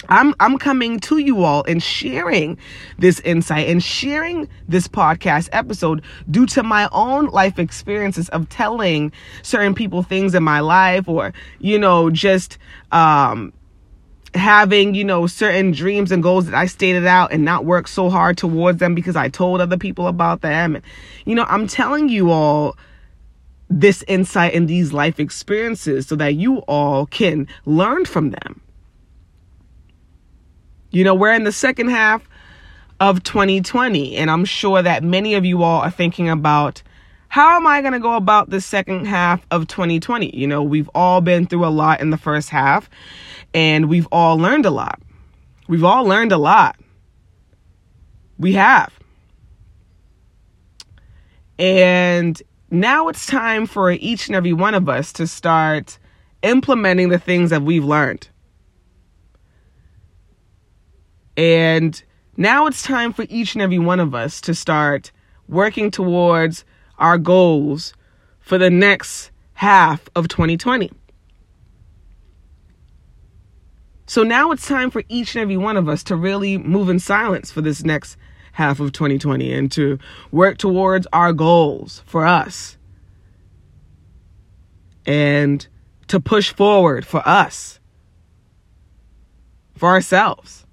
I'm 0.10 0.34
I'm 0.40 0.58
coming 0.58 1.00
to 1.02 1.20
you 1.20 1.44
all 1.44 1.64
and 1.68 1.82
sharing 1.82 2.58
this 2.98 3.20
insight 3.22 3.68
and 3.68 3.84
sharing 3.84 4.50
this 4.68 4.88
podcast 4.88 5.50
episode 5.52 6.02
due 6.30 6.46
to 6.48 6.64
my 6.64 6.90
own 6.92 7.28
life 7.28 7.60
experiences 7.60 8.28
of 8.30 8.50
telling 8.50 9.12
certain 9.44 9.76
people 9.76 10.02
things 10.02 10.34
in 10.34 10.44
my 10.44 10.60
life 10.60 11.08
or 11.08 11.34
you 11.60 11.78
know 11.78 12.10
just 12.10 12.58
um 12.92 13.54
having 14.34 14.96
you 14.96 15.04
know 15.04 15.28
certain 15.28 15.72
dreams 15.72 16.12
and 16.12 16.24
goals 16.24 16.46
that 16.46 16.56
I 16.56 16.66
stated 16.66 17.06
out 17.06 17.32
and 17.32 17.46
not 17.46 17.66
work 17.66 17.88
so 17.88 18.10
hard 18.10 18.38
towards 18.38 18.80
them 18.80 18.96
because 18.96 19.16
I 19.16 19.30
told 19.30 19.62
other 19.62 19.78
people 19.78 20.08
about 20.08 20.42
them 20.42 20.82
you 21.26 21.36
know 21.36 21.46
I'm 21.48 21.68
telling 21.68 22.10
you 22.10 22.32
all 22.32 22.76
this 23.72 24.04
insight 24.08 24.54
and 24.54 24.68
these 24.68 24.92
life 24.92 25.20
experiences 25.20 26.08
so 26.08 26.16
that 26.18 26.36
you 26.36 26.58
all 26.60 27.06
can 27.06 27.48
learn 27.66 28.06
from 28.06 28.32
them. 28.32 28.62
You 30.92 31.06
know, 31.06 31.16
we're 31.16 31.34
in 31.34 31.46
the 31.46 31.54
second 31.54 31.90
half 31.90 32.28
of 33.00 33.24
2020, 33.24 34.18
and 34.18 34.30
I'm 34.30 34.44
sure 34.44 34.82
that 34.82 35.04
many 35.04 35.36
of 35.36 35.46
you 35.46 35.64
all 35.64 35.82
are 35.82 35.90
thinking 35.90 36.30
about 36.30 36.84
how 37.30 37.56
am 37.56 37.66
I 37.66 37.80
going 37.80 37.94
to 37.94 38.00
go 38.00 38.18
about 38.18 38.50
the 38.50 38.60
second 38.60 39.06
half 39.06 39.46
of 39.52 39.68
2020? 39.68 40.36
You 40.36 40.48
know, 40.48 40.62
we've 40.62 40.90
all 40.94 41.22
been 41.22 41.48
through 41.48 41.66
a 41.66 41.70
lot 41.70 42.02
in 42.02 42.10
the 42.10 42.18
first 42.18 42.50
half, 42.50 42.90
and 43.54 43.88
we've 43.88 44.08
all 44.12 44.38
learned 44.38 44.66
a 44.66 44.70
lot. 44.70 45.02
We've 45.70 45.86
all 45.86 46.04
learned 46.04 46.34
a 46.34 46.38
lot. 46.38 46.76
We 48.38 48.52
have. 48.54 48.92
And 51.58 52.42
now 52.72 53.10
it's 53.10 53.26
time 53.26 53.66
for 53.68 53.92
each 53.92 54.28
and 54.28 54.36
every 54.36 54.54
one 54.54 54.74
of 54.74 54.88
us 54.88 55.12
to 55.14 55.28
start 55.28 56.00
implementing 56.42 57.10
the 57.10 57.20
things 57.20 57.50
that 57.50 57.62
we've 57.62 57.84
learned. 57.84 58.30
And 61.36 62.02
now 62.38 62.68
it's 62.68 62.82
time 62.82 63.12
for 63.12 63.26
each 63.30 63.56
and 63.56 63.62
every 63.62 63.78
one 63.78 64.00
of 64.00 64.16
us 64.16 64.40
to 64.42 64.56
start 64.56 65.12
working 65.50 65.92
towards 65.92 66.64
our 66.98 67.18
goals 67.18 67.94
for 68.40 68.58
the 68.58 68.70
next 68.70 69.32
half 69.54 70.08
of 70.16 70.30
2020. 70.30 70.92
So 74.08 74.24
now 74.24 74.52
it's 74.52 74.68
time 74.68 74.92
for 74.92 75.04
each 75.10 75.36
and 75.36 75.42
every 75.42 75.58
one 75.58 75.78
of 75.78 75.90
us 75.90 76.04
to 76.04 76.16
really 76.16 76.58
move 76.58 76.90
in 76.90 77.00
silence 77.00 77.52
for 77.52 77.62
this 77.62 77.84
next 77.84 78.18
half 78.52 78.80
of 78.80 78.92
2020 78.92 79.54
and 79.54 79.72
to 79.72 80.00
work 80.32 80.58
towards 80.58 81.08
our 81.14 81.34
goals 81.34 82.04
for 82.06 82.26
us 82.26 82.78
and 85.06 85.68
to 86.08 86.20
push 86.20 86.54
forward 86.54 87.06
for 87.06 87.28
us, 87.28 87.80
for 89.76 89.90
ourselves. 89.90 90.66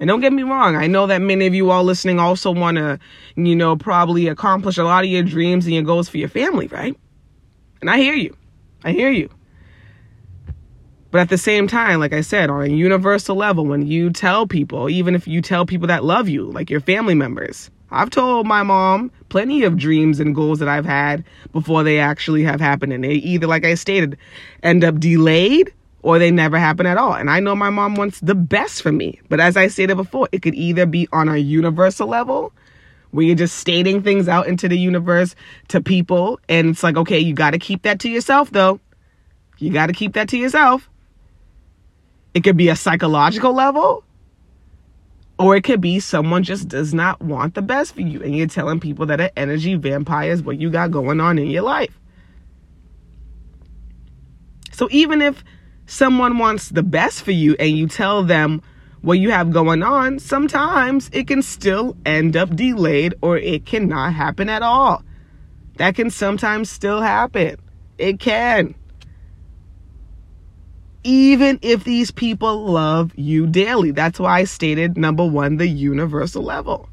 And 0.00 0.08
don't 0.08 0.20
get 0.20 0.32
me 0.32 0.42
wrong, 0.42 0.76
I 0.76 0.86
know 0.86 1.06
that 1.06 1.22
many 1.22 1.46
of 1.46 1.54
you 1.54 1.70
all 1.70 1.84
listening 1.84 2.18
also 2.18 2.50
want 2.50 2.76
to, 2.76 2.98
you 3.36 3.56
know, 3.56 3.76
probably 3.76 4.28
accomplish 4.28 4.76
a 4.76 4.84
lot 4.84 5.04
of 5.04 5.10
your 5.10 5.22
dreams 5.22 5.64
and 5.64 5.74
your 5.74 5.84
goals 5.84 6.08
for 6.08 6.18
your 6.18 6.28
family, 6.28 6.66
right? 6.66 6.96
And 7.80 7.88
I 7.88 7.98
hear 7.98 8.14
you. 8.14 8.36
I 8.82 8.92
hear 8.92 9.10
you. 9.10 9.30
But 11.14 11.20
at 11.20 11.28
the 11.28 11.38
same 11.38 11.68
time, 11.68 12.00
like 12.00 12.12
I 12.12 12.22
said, 12.22 12.50
on 12.50 12.62
a 12.62 12.66
universal 12.66 13.36
level, 13.36 13.64
when 13.64 13.86
you 13.86 14.10
tell 14.10 14.48
people, 14.48 14.90
even 14.90 15.14
if 15.14 15.28
you 15.28 15.40
tell 15.40 15.64
people 15.64 15.86
that 15.86 16.02
love 16.02 16.28
you, 16.28 16.50
like 16.50 16.70
your 16.70 16.80
family 16.80 17.14
members, 17.14 17.70
I've 17.92 18.10
told 18.10 18.48
my 18.48 18.64
mom 18.64 19.12
plenty 19.28 19.62
of 19.62 19.76
dreams 19.76 20.18
and 20.18 20.34
goals 20.34 20.58
that 20.58 20.68
I've 20.68 20.84
had 20.84 21.22
before 21.52 21.84
they 21.84 22.00
actually 22.00 22.42
have 22.42 22.60
happened. 22.60 22.92
And 22.92 23.04
they 23.04 23.12
either, 23.12 23.46
like 23.46 23.64
I 23.64 23.76
stated, 23.76 24.18
end 24.64 24.82
up 24.82 24.98
delayed 24.98 25.72
or 26.02 26.18
they 26.18 26.32
never 26.32 26.58
happen 26.58 26.84
at 26.84 26.98
all. 26.98 27.12
And 27.12 27.30
I 27.30 27.38
know 27.38 27.54
my 27.54 27.70
mom 27.70 27.94
wants 27.94 28.18
the 28.18 28.34
best 28.34 28.82
for 28.82 28.90
me. 28.90 29.20
But 29.28 29.38
as 29.38 29.56
I 29.56 29.68
stated 29.68 29.94
before, 29.94 30.28
it 30.32 30.42
could 30.42 30.56
either 30.56 30.84
be 30.84 31.06
on 31.12 31.28
a 31.28 31.36
universal 31.36 32.08
level 32.08 32.52
where 33.12 33.24
you're 33.24 33.36
just 33.36 33.58
stating 33.58 34.02
things 34.02 34.26
out 34.26 34.48
into 34.48 34.68
the 34.68 34.76
universe 34.76 35.36
to 35.68 35.80
people. 35.80 36.40
And 36.48 36.70
it's 36.70 36.82
like, 36.82 36.96
okay, 36.96 37.20
you 37.20 37.34
got 37.34 37.52
to 37.52 37.60
keep 37.60 37.82
that 37.82 38.00
to 38.00 38.10
yourself, 38.10 38.50
though. 38.50 38.80
You 39.58 39.72
got 39.72 39.86
to 39.86 39.92
keep 39.92 40.14
that 40.14 40.28
to 40.30 40.36
yourself. 40.36 40.90
It 42.34 42.42
could 42.42 42.56
be 42.56 42.68
a 42.68 42.76
psychological 42.76 43.54
level, 43.54 44.04
or 45.38 45.56
it 45.56 45.62
could 45.62 45.80
be 45.80 46.00
someone 46.00 46.42
just 46.42 46.68
does 46.68 46.92
not 46.92 47.22
want 47.22 47.54
the 47.54 47.62
best 47.62 47.94
for 47.94 48.02
you, 48.02 48.22
and 48.22 48.36
you're 48.36 48.48
telling 48.48 48.80
people 48.80 49.06
that 49.06 49.20
an 49.20 49.30
energy 49.36 49.76
vampire 49.76 50.32
is 50.32 50.42
what 50.42 50.60
you 50.60 50.70
got 50.70 50.90
going 50.90 51.20
on 51.20 51.38
in 51.38 51.48
your 51.48 51.62
life. 51.62 51.98
So 54.72 54.88
even 54.90 55.22
if 55.22 55.44
someone 55.86 56.38
wants 56.38 56.70
the 56.70 56.82
best 56.82 57.22
for 57.22 57.30
you 57.30 57.54
and 57.60 57.78
you 57.78 57.86
tell 57.86 58.24
them 58.24 58.62
what 59.02 59.18
you 59.18 59.30
have 59.30 59.52
going 59.52 59.84
on, 59.84 60.18
sometimes 60.18 61.10
it 61.12 61.28
can 61.28 61.42
still 61.42 61.96
end 62.04 62.36
up 62.36 62.56
delayed 62.56 63.14
or 63.22 63.36
it 63.36 63.66
cannot 63.66 64.14
happen 64.14 64.48
at 64.48 64.62
all. 64.62 65.04
That 65.76 65.94
can 65.94 66.10
sometimes 66.10 66.70
still 66.70 67.02
happen. 67.02 67.56
It 67.98 68.18
can 68.18 68.74
even 71.04 71.58
if 71.62 71.84
these 71.84 72.10
people 72.10 72.64
love 72.64 73.12
you 73.14 73.46
daily. 73.46 73.90
That's 73.90 74.18
why 74.18 74.40
I 74.40 74.44
stated 74.44 74.96
number 74.96 75.24
one, 75.24 75.58
the 75.58 75.68
universal 75.68 76.42
level. 76.42 76.88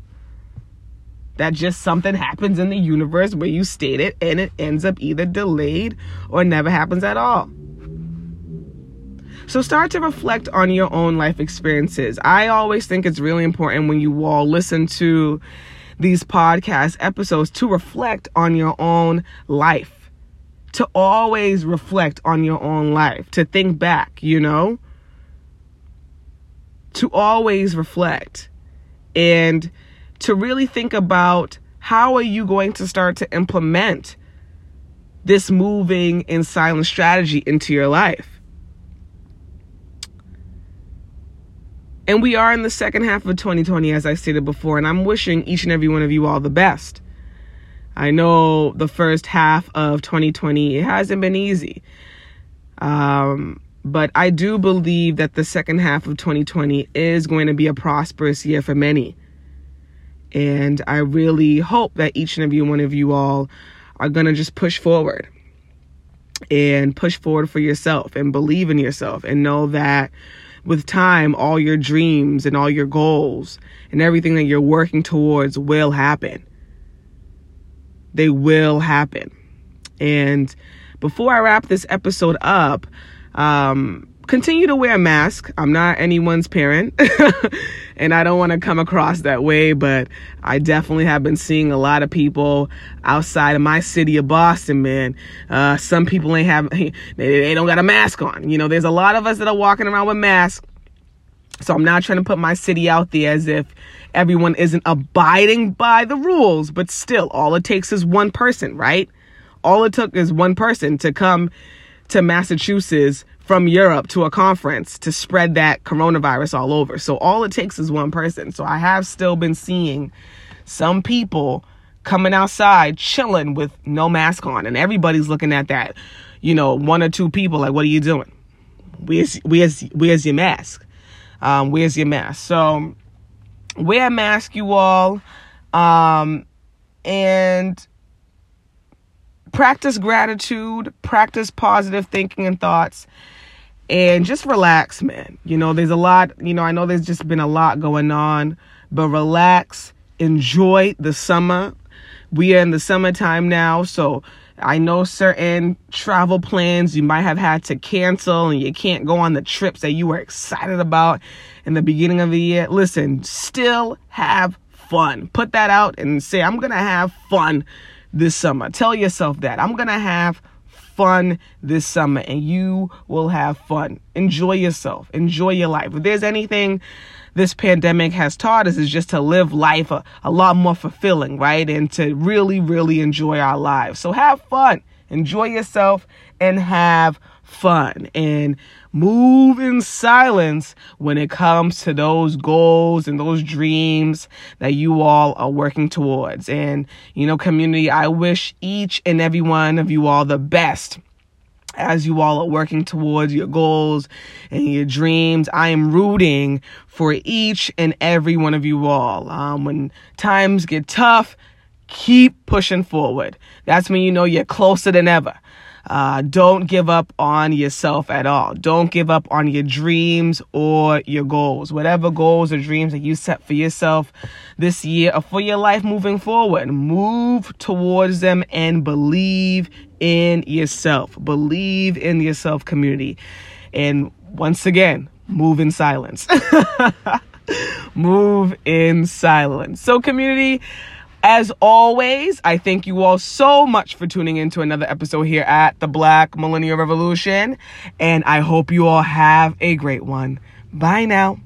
That 1.38 1.54
just 1.54 1.82
something 1.82 2.14
happens 2.14 2.60
in 2.60 2.70
the 2.70 2.78
universe 2.78 3.34
where 3.34 3.50
you 3.50 3.64
state 3.64 4.00
it 4.00 4.18
and 4.22 4.40
it 4.40 4.52
ends 4.60 4.86
up 4.86 5.02
either 5.02 5.26
delayed 5.26 5.98
or 6.30 6.44
never 6.44 6.70
happens 6.70 7.04
at 7.04 7.18
all. 7.18 7.50
So 9.48 9.62
start 9.62 9.92
to 9.92 10.00
reflect 10.00 10.50
on 10.50 10.70
your 10.72 10.94
own 10.94 11.18
life 11.18 11.40
experiences. 11.40 12.20
I 12.24 12.48
always 12.48 12.86
think 12.86 13.06
it's 13.06 13.20
really 13.20 13.44
important 13.44 13.90
when 13.90 14.00
you 14.00 14.24
all 14.24 14.48
listen 14.48 14.88
to 14.88 15.42
these 16.00 16.24
podcast 16.24 16.98
episodes 17.00 17.50
to 17.52 17.68
reflect 17.68 18.28
on 18.36 18.56
your 18.56 18.80
own 18.80 19.24
life 19.48 20.01
to 20.74 20.88
always 20.96 21.66
reflect 21.66 22.20
on 22.24 22.44
your 22.44 22.62
own 22.62 22.94
life, 22.94 23.30
to 23.32 23.46
think 23.46 23.78
back, 23.78 24.22
you 24.24 24.40
know? 24.40 24.80
To 26.94 27.10
always 27.12 27.76
reflect 27.76 28.50
and 29.16 29.70
to 30.20 30.36
really 30.36 30.66
think 30.66 30.94
about 30.94 31.58
how 31.80 32.16
are 32.16 32.22
you 32.22 32.46
going 32.46 32.74
to 32.74 32.88
start 32.88 33.18
to 33.18 33.34
implement 33.34 34.16
this 35.26 35.52
moving 35.52 36.22
in 36.22 36.44
silent 36.44 36.86
strategy 36.86 37.44
into 37.46 37.74
your 37.74 37.88
life. 37.88 38.28
And 42.08 42.22
we 42.22 42.36
are 42.36 42.52
in 42.52 42.64
the 42.64 42.70
second 42.70 43.04
half 43.04 43.26
of 43.26 43.36
2020, 43.36 43.92
as 43.92 44.06
I 44.06 44.16
stated 44.16 44.44
before, 44.44 44.78
and 44.78 44.88
I'm 44.88 45.06
wishing 45.06 45.44
each 45.44 45.64
and 45.64 45.72
every 45.72 45.88
one 45.88 46.02
of 46.02 46.12
you 46.12 46.26
all 46.26 46.40
the 46.40 46.50
best. 46.50 47.02
I 48.02 48.10
know 48.10 48.72
the 48.72 48.88
first 48.88 49.28
half 49.28 49.70
of 49.76 50.02
2020 50.02 50.78
it 50.78 50.84
hasn't 50.84 51.22
been 51.22 51.36
easy. 51.36 51.84
Um, 52.80 53.62
but 53.86 54.10
I 54.16 54.32
do 54.32 54.58
believe 54.58 55.18
that 55.18 55.36
the 55.36 55.44
second 55.46 55.82
half 55.82 56.08
of 56.08 56.18
2020 56.18 56.88
is 56.96 57.28
going 57.28 57.46
to 57.46 57.54
be 57.54 57.68
a 57.68 57.76
prosperous 57.76 58.44
year 58.44 58.64
for 58.64 58.74
many. 58.74 59.16
And 60.32 60.82
I 60.88 60.98
really 60.98 61.60
hope 61.60 61.94
that 61.94 62.14
each 62.16 62.38
and 62.38 62.44
every 62.44 62.64
one 62.64 62.80
of 62.80 62.92
you 62.92 63.12
all 63.12 63.52
are 63.98 64.10
going 64.10 64.26
to 64.26 64.34
just 64.34 64.56
push 64.56 64.80
forward 64.80 65.28
and 66.50 66.96
push 66.96 67.20
forward 67.20 67.52
for 67.52 67.60
yourself 67.60 68.16
and 68.16 68.32
believe 68.32 68.72
in 68.72 68.80
yourself 68.80 69.24
and 69.24 69.44
know 69.44 69.68
that 69.68 70.10
with 70.66 70.88
time, 70.88 71.36
all 71.36 71.60
your 71.60 71.78
dreams 71.78 72.48
and 72.48 72.58
all 72.58 72.70
your 72.70 72.88
goals 72.88 73.60
and 73.92 74.02
everything 74.02 74.34
that 74.34 74.46
you're 74.46 74.60
working 74.60 75.04
towards 75.04 75.56
will 75.56 75.92
happen 75.92 76.44
they 78.14 78.30
will 78.30 78.80
happen. 78.80 79.32
And 80.00 80.54
before 81.00 81.34
I 81.34 81.40
wrap 81.40 81.68
this 81.68 81.86
episode 81.90 82.38
up, 82.42 82.88
um, 83.36 84.08
continue 84.28 84.68
to 84.68 84.76
wear 84.76 84.96
a 84.96 84.98
mask. 84.98 85.52
I'm 85.58 85.72
not 85.72 86.00
anyone's 86.00 86.48
parent, 86.48 86.94
and 87.98 88.14
I 88.14 88.24
don't 88.24 88.40
want 88.40 88.52
to 88.52 88.60
come 88.60 88.80
across 88.80 89.22
that 89.22 89.44
way, 89.44 89.74
but 89.74 90.08
I 90.44 90.60
definitely 90.60 91.06
have 91.06 91.24
been 91.24 91.36
seeing 91.36 91.72
a 91.72 91.78
lot 91.78 92.04
of 92.04 92.10
people 92.10 92.70
outside 93.04 93.56
of 93.56 93.62
my 93.62 93.80
city 93.80 94.18
of 94.18 94.28
Boston, 94.28 94.82
man. 94.82 95.16
Uh, 95.50 95.78
some 95.78 96.06
people 96.06 96.36
ain't 96.36 96.48
have, 96.48 96.70
they, 96.72 96.92
they 97.18 97.54
don't 97.54 97.68
got 97.68 97.80
a 97.80 97.84
mask 97.84 98.22
on. 98.22 98.50
You 98.50 98.58
know, 98.58 98.68
there's 98.68 98.86
a 98.86 98.92
lot 98.92 99.16
of 99.16 99.28
us 99.28 99.38
that 99.38 99.48
are 99.48 99.56
walking 99.56 99.88
around 99.88 100.08
with 100.08 100.18
masks. 100.18 100.66
So 101.62 101.74
I'm 101.74 101.84
not 101.84 102.04
trying 102.04 102.18
to 102.18 102.24
put 102.24 102.38
my 102.38 102.54
city 102.54 102.90
out 102.90 103.12
there 103.12 103.32
as 103.32 103.48
if 103.48 103.74
everyone 104.14 104.56
isn't 104.56 104.84
abiding 104.86 105.72
by 105.72 106.06
the 106.06 106.16
rules, 106.16 106.72
but 106.72 106.90
still, 106.90 107.28
all 107.30 107.56
it 107.56 107.64
takes 107.64 107.92
is 107.92 108.06
one 108.06 108.32
person, 108.32 108.78
right? 108.78 109.10
All 109.64 109.84
it 109.84 109.94
took 109.94 110.16
is 110.16 110.34
one 110.34 110.56
person 110.56 110.98
to 111.00 111.14
come 111.14 111.50
to 112.10 112.22
Massachusetts 112.22 113.24
from 113.40 113.68
Europe 113.68 114.08
to 114.08 114.24
a 114.24 114.32
conference 114.32 114.98
to 115.00 115.12
spread 115.12 115.56
that 115.56 115.84
coronavirus 115.84 116.58
all 116.58 116.74
over. 116.74 116.98
So 116.98 117.18
all 117.18 117.44
it 117.44 117.52
takes 117.52 117.80
is 117.80 117.92
one 117.92 118.12
person. 118.12 118.52
So 118.52 118.64
I 118.64 118.78
have 118.78 119.06
still 119.06 119.36
been 119.36 119.56
seeing 119.56 120.12
some 120.66 121.02
people 121.02 121.64
coming 122.04 122.34
outside 122.34 122.98
chilling 122.98 123.54
with 123.54 123.72
no 123.86 124.10
mask 124.10 124.46
on 124.46 124.66
and 124.66 124.76
everybody's 124.76 125.28
looking 125.28 125.54
at 125.54 125.68
that, 125.68 125.96
you 126.42 126.56
know, 126.56 126.74
one 126.76 127.04
or 127.04 127.10
two 127.10 127.30
people 127.30 127.60
like 127.60 127.74
what 127.74 127.84
are 127.84 127.90
you 127.90 128.00
doing? 128.00 128.32
Where's 129.00 129.36
where's 129.44 129.82
where's 129.94 130.26
your 130.26 130.36
mask? 130.36 130.86
Um, 131.42 131.72
where's 131.72 131.98
your 131.98 132.08
mask? 132.08 132.46
So 132.46 132.96
wear 133.78 134.08
a 134.08 134.12
mask, 134.12 134.56
you 134.56 134.72
all, 134.74 135.22
um, 135.74 136.46
and 137.04 137.88
practice 139.52 139.98
gratitude, 139.98 140.94
practice 141.02 141.50
positive 141.50 142.08
thinking 142.08 142.46
and 142.46 142.60
thoughts, 142.60 143.08
and 143.90 144.26
just 144.26 144.46
relax, 144.46 145.02
man. 145.02 145.38
You 145.44 145.58
know, 145.58 145.74
there's 145.74 145.90
a 145.90 145.96
lot, 145.96 146.32
you 146.42 146.54
know, 146.54 146.64
I 146.64 146.72
know 146.72 146.86
there's 146.86 147.06
just 147.06 147.28
been 147.28 147.40
a 147.40 147.48
lot 147.48 147.80
going 147.80 148.12
on, 148.12 148.58
but 148.92 149.10
relax, 149.10 149.94
enjoy 150.20 150.96
the 151.00 151.14
summer. 151.14 151.74
We 152.32 152.56
are 152.56 152.60
in 152.60 152.72
the 152.72 152.80
summertime 152.80 153.50
now, 153.50 153.84
so 153.84 154.24
I 154.62 154.78
know 154.78 155.04
certain 155.04 155.78
travel 155.92 156.40
plans 156.40 156.96
you 156.96 157.04
might 157.04 157.22
have 157.22 157.38
had 157.38 157.64
to 157.66 157.76
cancel 157.76 158.50
and 158.50 158.62
you 158.62 158.74
can't 158.74 159.06
go 159.06 159.18
on 159.18 159.34
the 159.34 159.42
trips 159.42 159.82
that 159.82 159.92
you 159.92 160.08
were 160.08 160.18
excited 160.18 160.80
about 160.80 161.22
in 161.66 161.74
the 161.74 161.82
beginning 161.82 162.22
of 162.22 162.32
the 162.32 162.40
year. 162.40 162.68
Listen, 162.68 163.24
still 163.24 163.98
have 164.10 164.58
fun. 164.72 165.30
Put 165.34 165.54
that 165.54 165.70
out 165.70 165.96
and 165.98 166.22
say, 166.22 166.42
I'm 166.42 166.58
going 166.58 166.72
to 166.72 166.78
have 166.78 167.14
fun 167.30 167.66
this 168.14 168.36
summer. 168.36 168.70
Tell 168.70 168.94
yourself 168.94 169.40
that. 169.42 169.60
I'm 169.60 169.76
going 169.76 169.88
to 169.88 170.00
have 170.00 170.42
fun 171.02 171.40
this 171.64 171.84
summer 171.84 172.22
and 172.28 172.44
you 172.44 172.92
will 173.08 173.30
have 173.30 173.58
fun. 173.58 174.00
Enjoy 174.14 174.52
yourself. 174.52 175.10
Enjoy 175.16 175.50
your 175.50 175.68
life. 175.68 175.96
If 175.96 176.04
there's 176.04 176.22
anything 176.22 176.80
this 177.34 177.56
pandemic 177.56 178.14
has 178.14 178.38
taught 178.38 178.68
us 178.68 178.78
is 178.78 178.88
just 178.88 179.10
to 179.10 179.20
live 179.20 179.52
life 179.52 179.90
a, 179.90 180.04
a 180.24 180.30
lot 180.30 180.56
more 180.56 180.76
fulfilling, 180.76 181.40
right? 181.40 181.68
And 181.68 181.92
to 181.94 182.14
really, 182.14 182.60
really 182.60 183.00
enjoy 183.00 183.40
our 183.40 183.58
lives. 183.58 184.00
So 184.00 184.12
have 184.12 184.42
fun. 184.42 184.84
Enjoy 185.10 185.46
yourself 185.46 186.06
and 186.40 186.60
have 186.60 187.20
fun 187.42 188.08
and 188.14 188.58
move 188.92 189.60
in 189.60 189.82
silence 189.82 190.76
when 190.98 191.18
it 191.18 191.30
comes 191.30 191.82
to 191.82 191.94
those 191.94 192.36
goals 192.36 193.08
and 193.08 193.20
those 193.20 193.44
dreams 193.44 194.28
that 194.60 194.74
you 194.74 195.02
all 195.02 195.34
are 195.38 195.50
working 195.50 195.90
towards. 195.90 196.50
And, 196.50 196.86
you 197.14 197.26
know, 197.26 197.38
community, 197.38 197.90
I 197.90 198.08
wish 198.08 198.54
each 198.62 199.02
and 199.06 199.22
every 199.22 199.42
one 199.42 199.80
of 199.80 199.90
you 199.90 200.08
all 200.08 200.26
the 200.26 200.40
best 200.40 201.00
as 201.76 202.06
you 202.06 202.20
all 202.20 202.40
are 202.40 202.50
working 202.50 202.84
towards 202.84 203.34
your 203.34 203.48
goals 203.48 204.10
and 204.50 204.66
your 204.66 204.86
dreams. 204.86 205.48
I 205.54 205.70
am 205.70 205.92
rooting 205.92 206.62
for 206.88 207.16
each 207.24 207.72
and 207.78 207.96
every 208.02 208.36
one 208.36 208.54
of 208.54 208.66
you 208.66 208.88
all. 208.88 209.30
Um, 209.30 209.64
when 209.64 209.92
times 210.18 210.66
get 210.66 210.88
tough, 210.88 211.38
keep 211.88 212.46
pushing 212.46 212.84
forward. 212.84 213.38
That's 213.66 213.90
when 213.90 214.02
you 214.02 214.12
know 214.12 214.26
you're 214.26 214.46
closer 214.46 214.92
than 214.92 215.08
ever. 215.08 215.34
Uh, 215.88 216.22
don't 216.22 216.66
give 216.66 216.90
up 216.90 217.12
on 217.18 217.54
yourself 217.54 218.10
at 218.10 218.26
all. 218.26 218.54
Don't 218.54 218.92
give 218.92 219.10
up 219.10 219.28
on 219.32 219.48
your 219.48 219.64
dreams 219.64 220.42
or 220.52 221.02
your 221.06 221.24
goals. 221.24 221.74
Whatever 221.74 222.12
goals 222.12 222.54
or 222.54 222.58
dreams 222.58 222.92
that 222.92 223.00
you 223.00 223.16
set 223.16 223.44
for 223.44 223.54
yourself 223.54 224.14
this 224.58 224.86
year 224.86 225.12
or 225.14 225.22
for 225.22 225.42
your 225.42 225.58
life 225.58 225.84
moving 225.84 226.20
forward, 226.20 226.68
move 226.70 227.58
towards 227.58 228.20
them 228.20 228.44
and 228.52 228.84
believe 228.84 229.70
in 230.00 230.44
yourself. 230.48 231.18
Believe 231.24 231.98
in 231.98 232.22
yourself, 232.22 232.66
community. 232.66 233.18
And 233.74 234.12
once 234.32 234.66
again, 234.66 235.10
move 235.28 235.60
in 235.60 235.72
silence. 235.72 236.28
move 237.96 238.54
in 238.66 239.06
silence. 239.06 239.82
So, 239.82 240.00
community, 240.00 240.62
as 241.24 241.52
always, 241.60 242.42
I 242.44 242.58
thank 242.58 242.88
you 242.88 243.04
all 243.04 243.18
so 243.18 243.66
much 243.66 243.96
for 243.96 244.08
tuning 244.08 244.38
in 244.38 244.50
to 244.52 244.62
another 244.62 244.86
episode 244.90 245.24
here 245.24 245.44
at 245.44 245.80
the 245.80 245.88
Black 245.88 246.36
Millennial 246.36 246.78
Revolution. 246.78 247.58
And 248.00 248.24
I 248.24 248.40
hope 248.40 248.72
you 248.72 248.88
all 248.88 249.02
have 249.02 249.56
a 249.62 249.76
great 249.76 250.04
one. 250.04 250.40
Bye 250.74 251.06
now. 251.06 251.40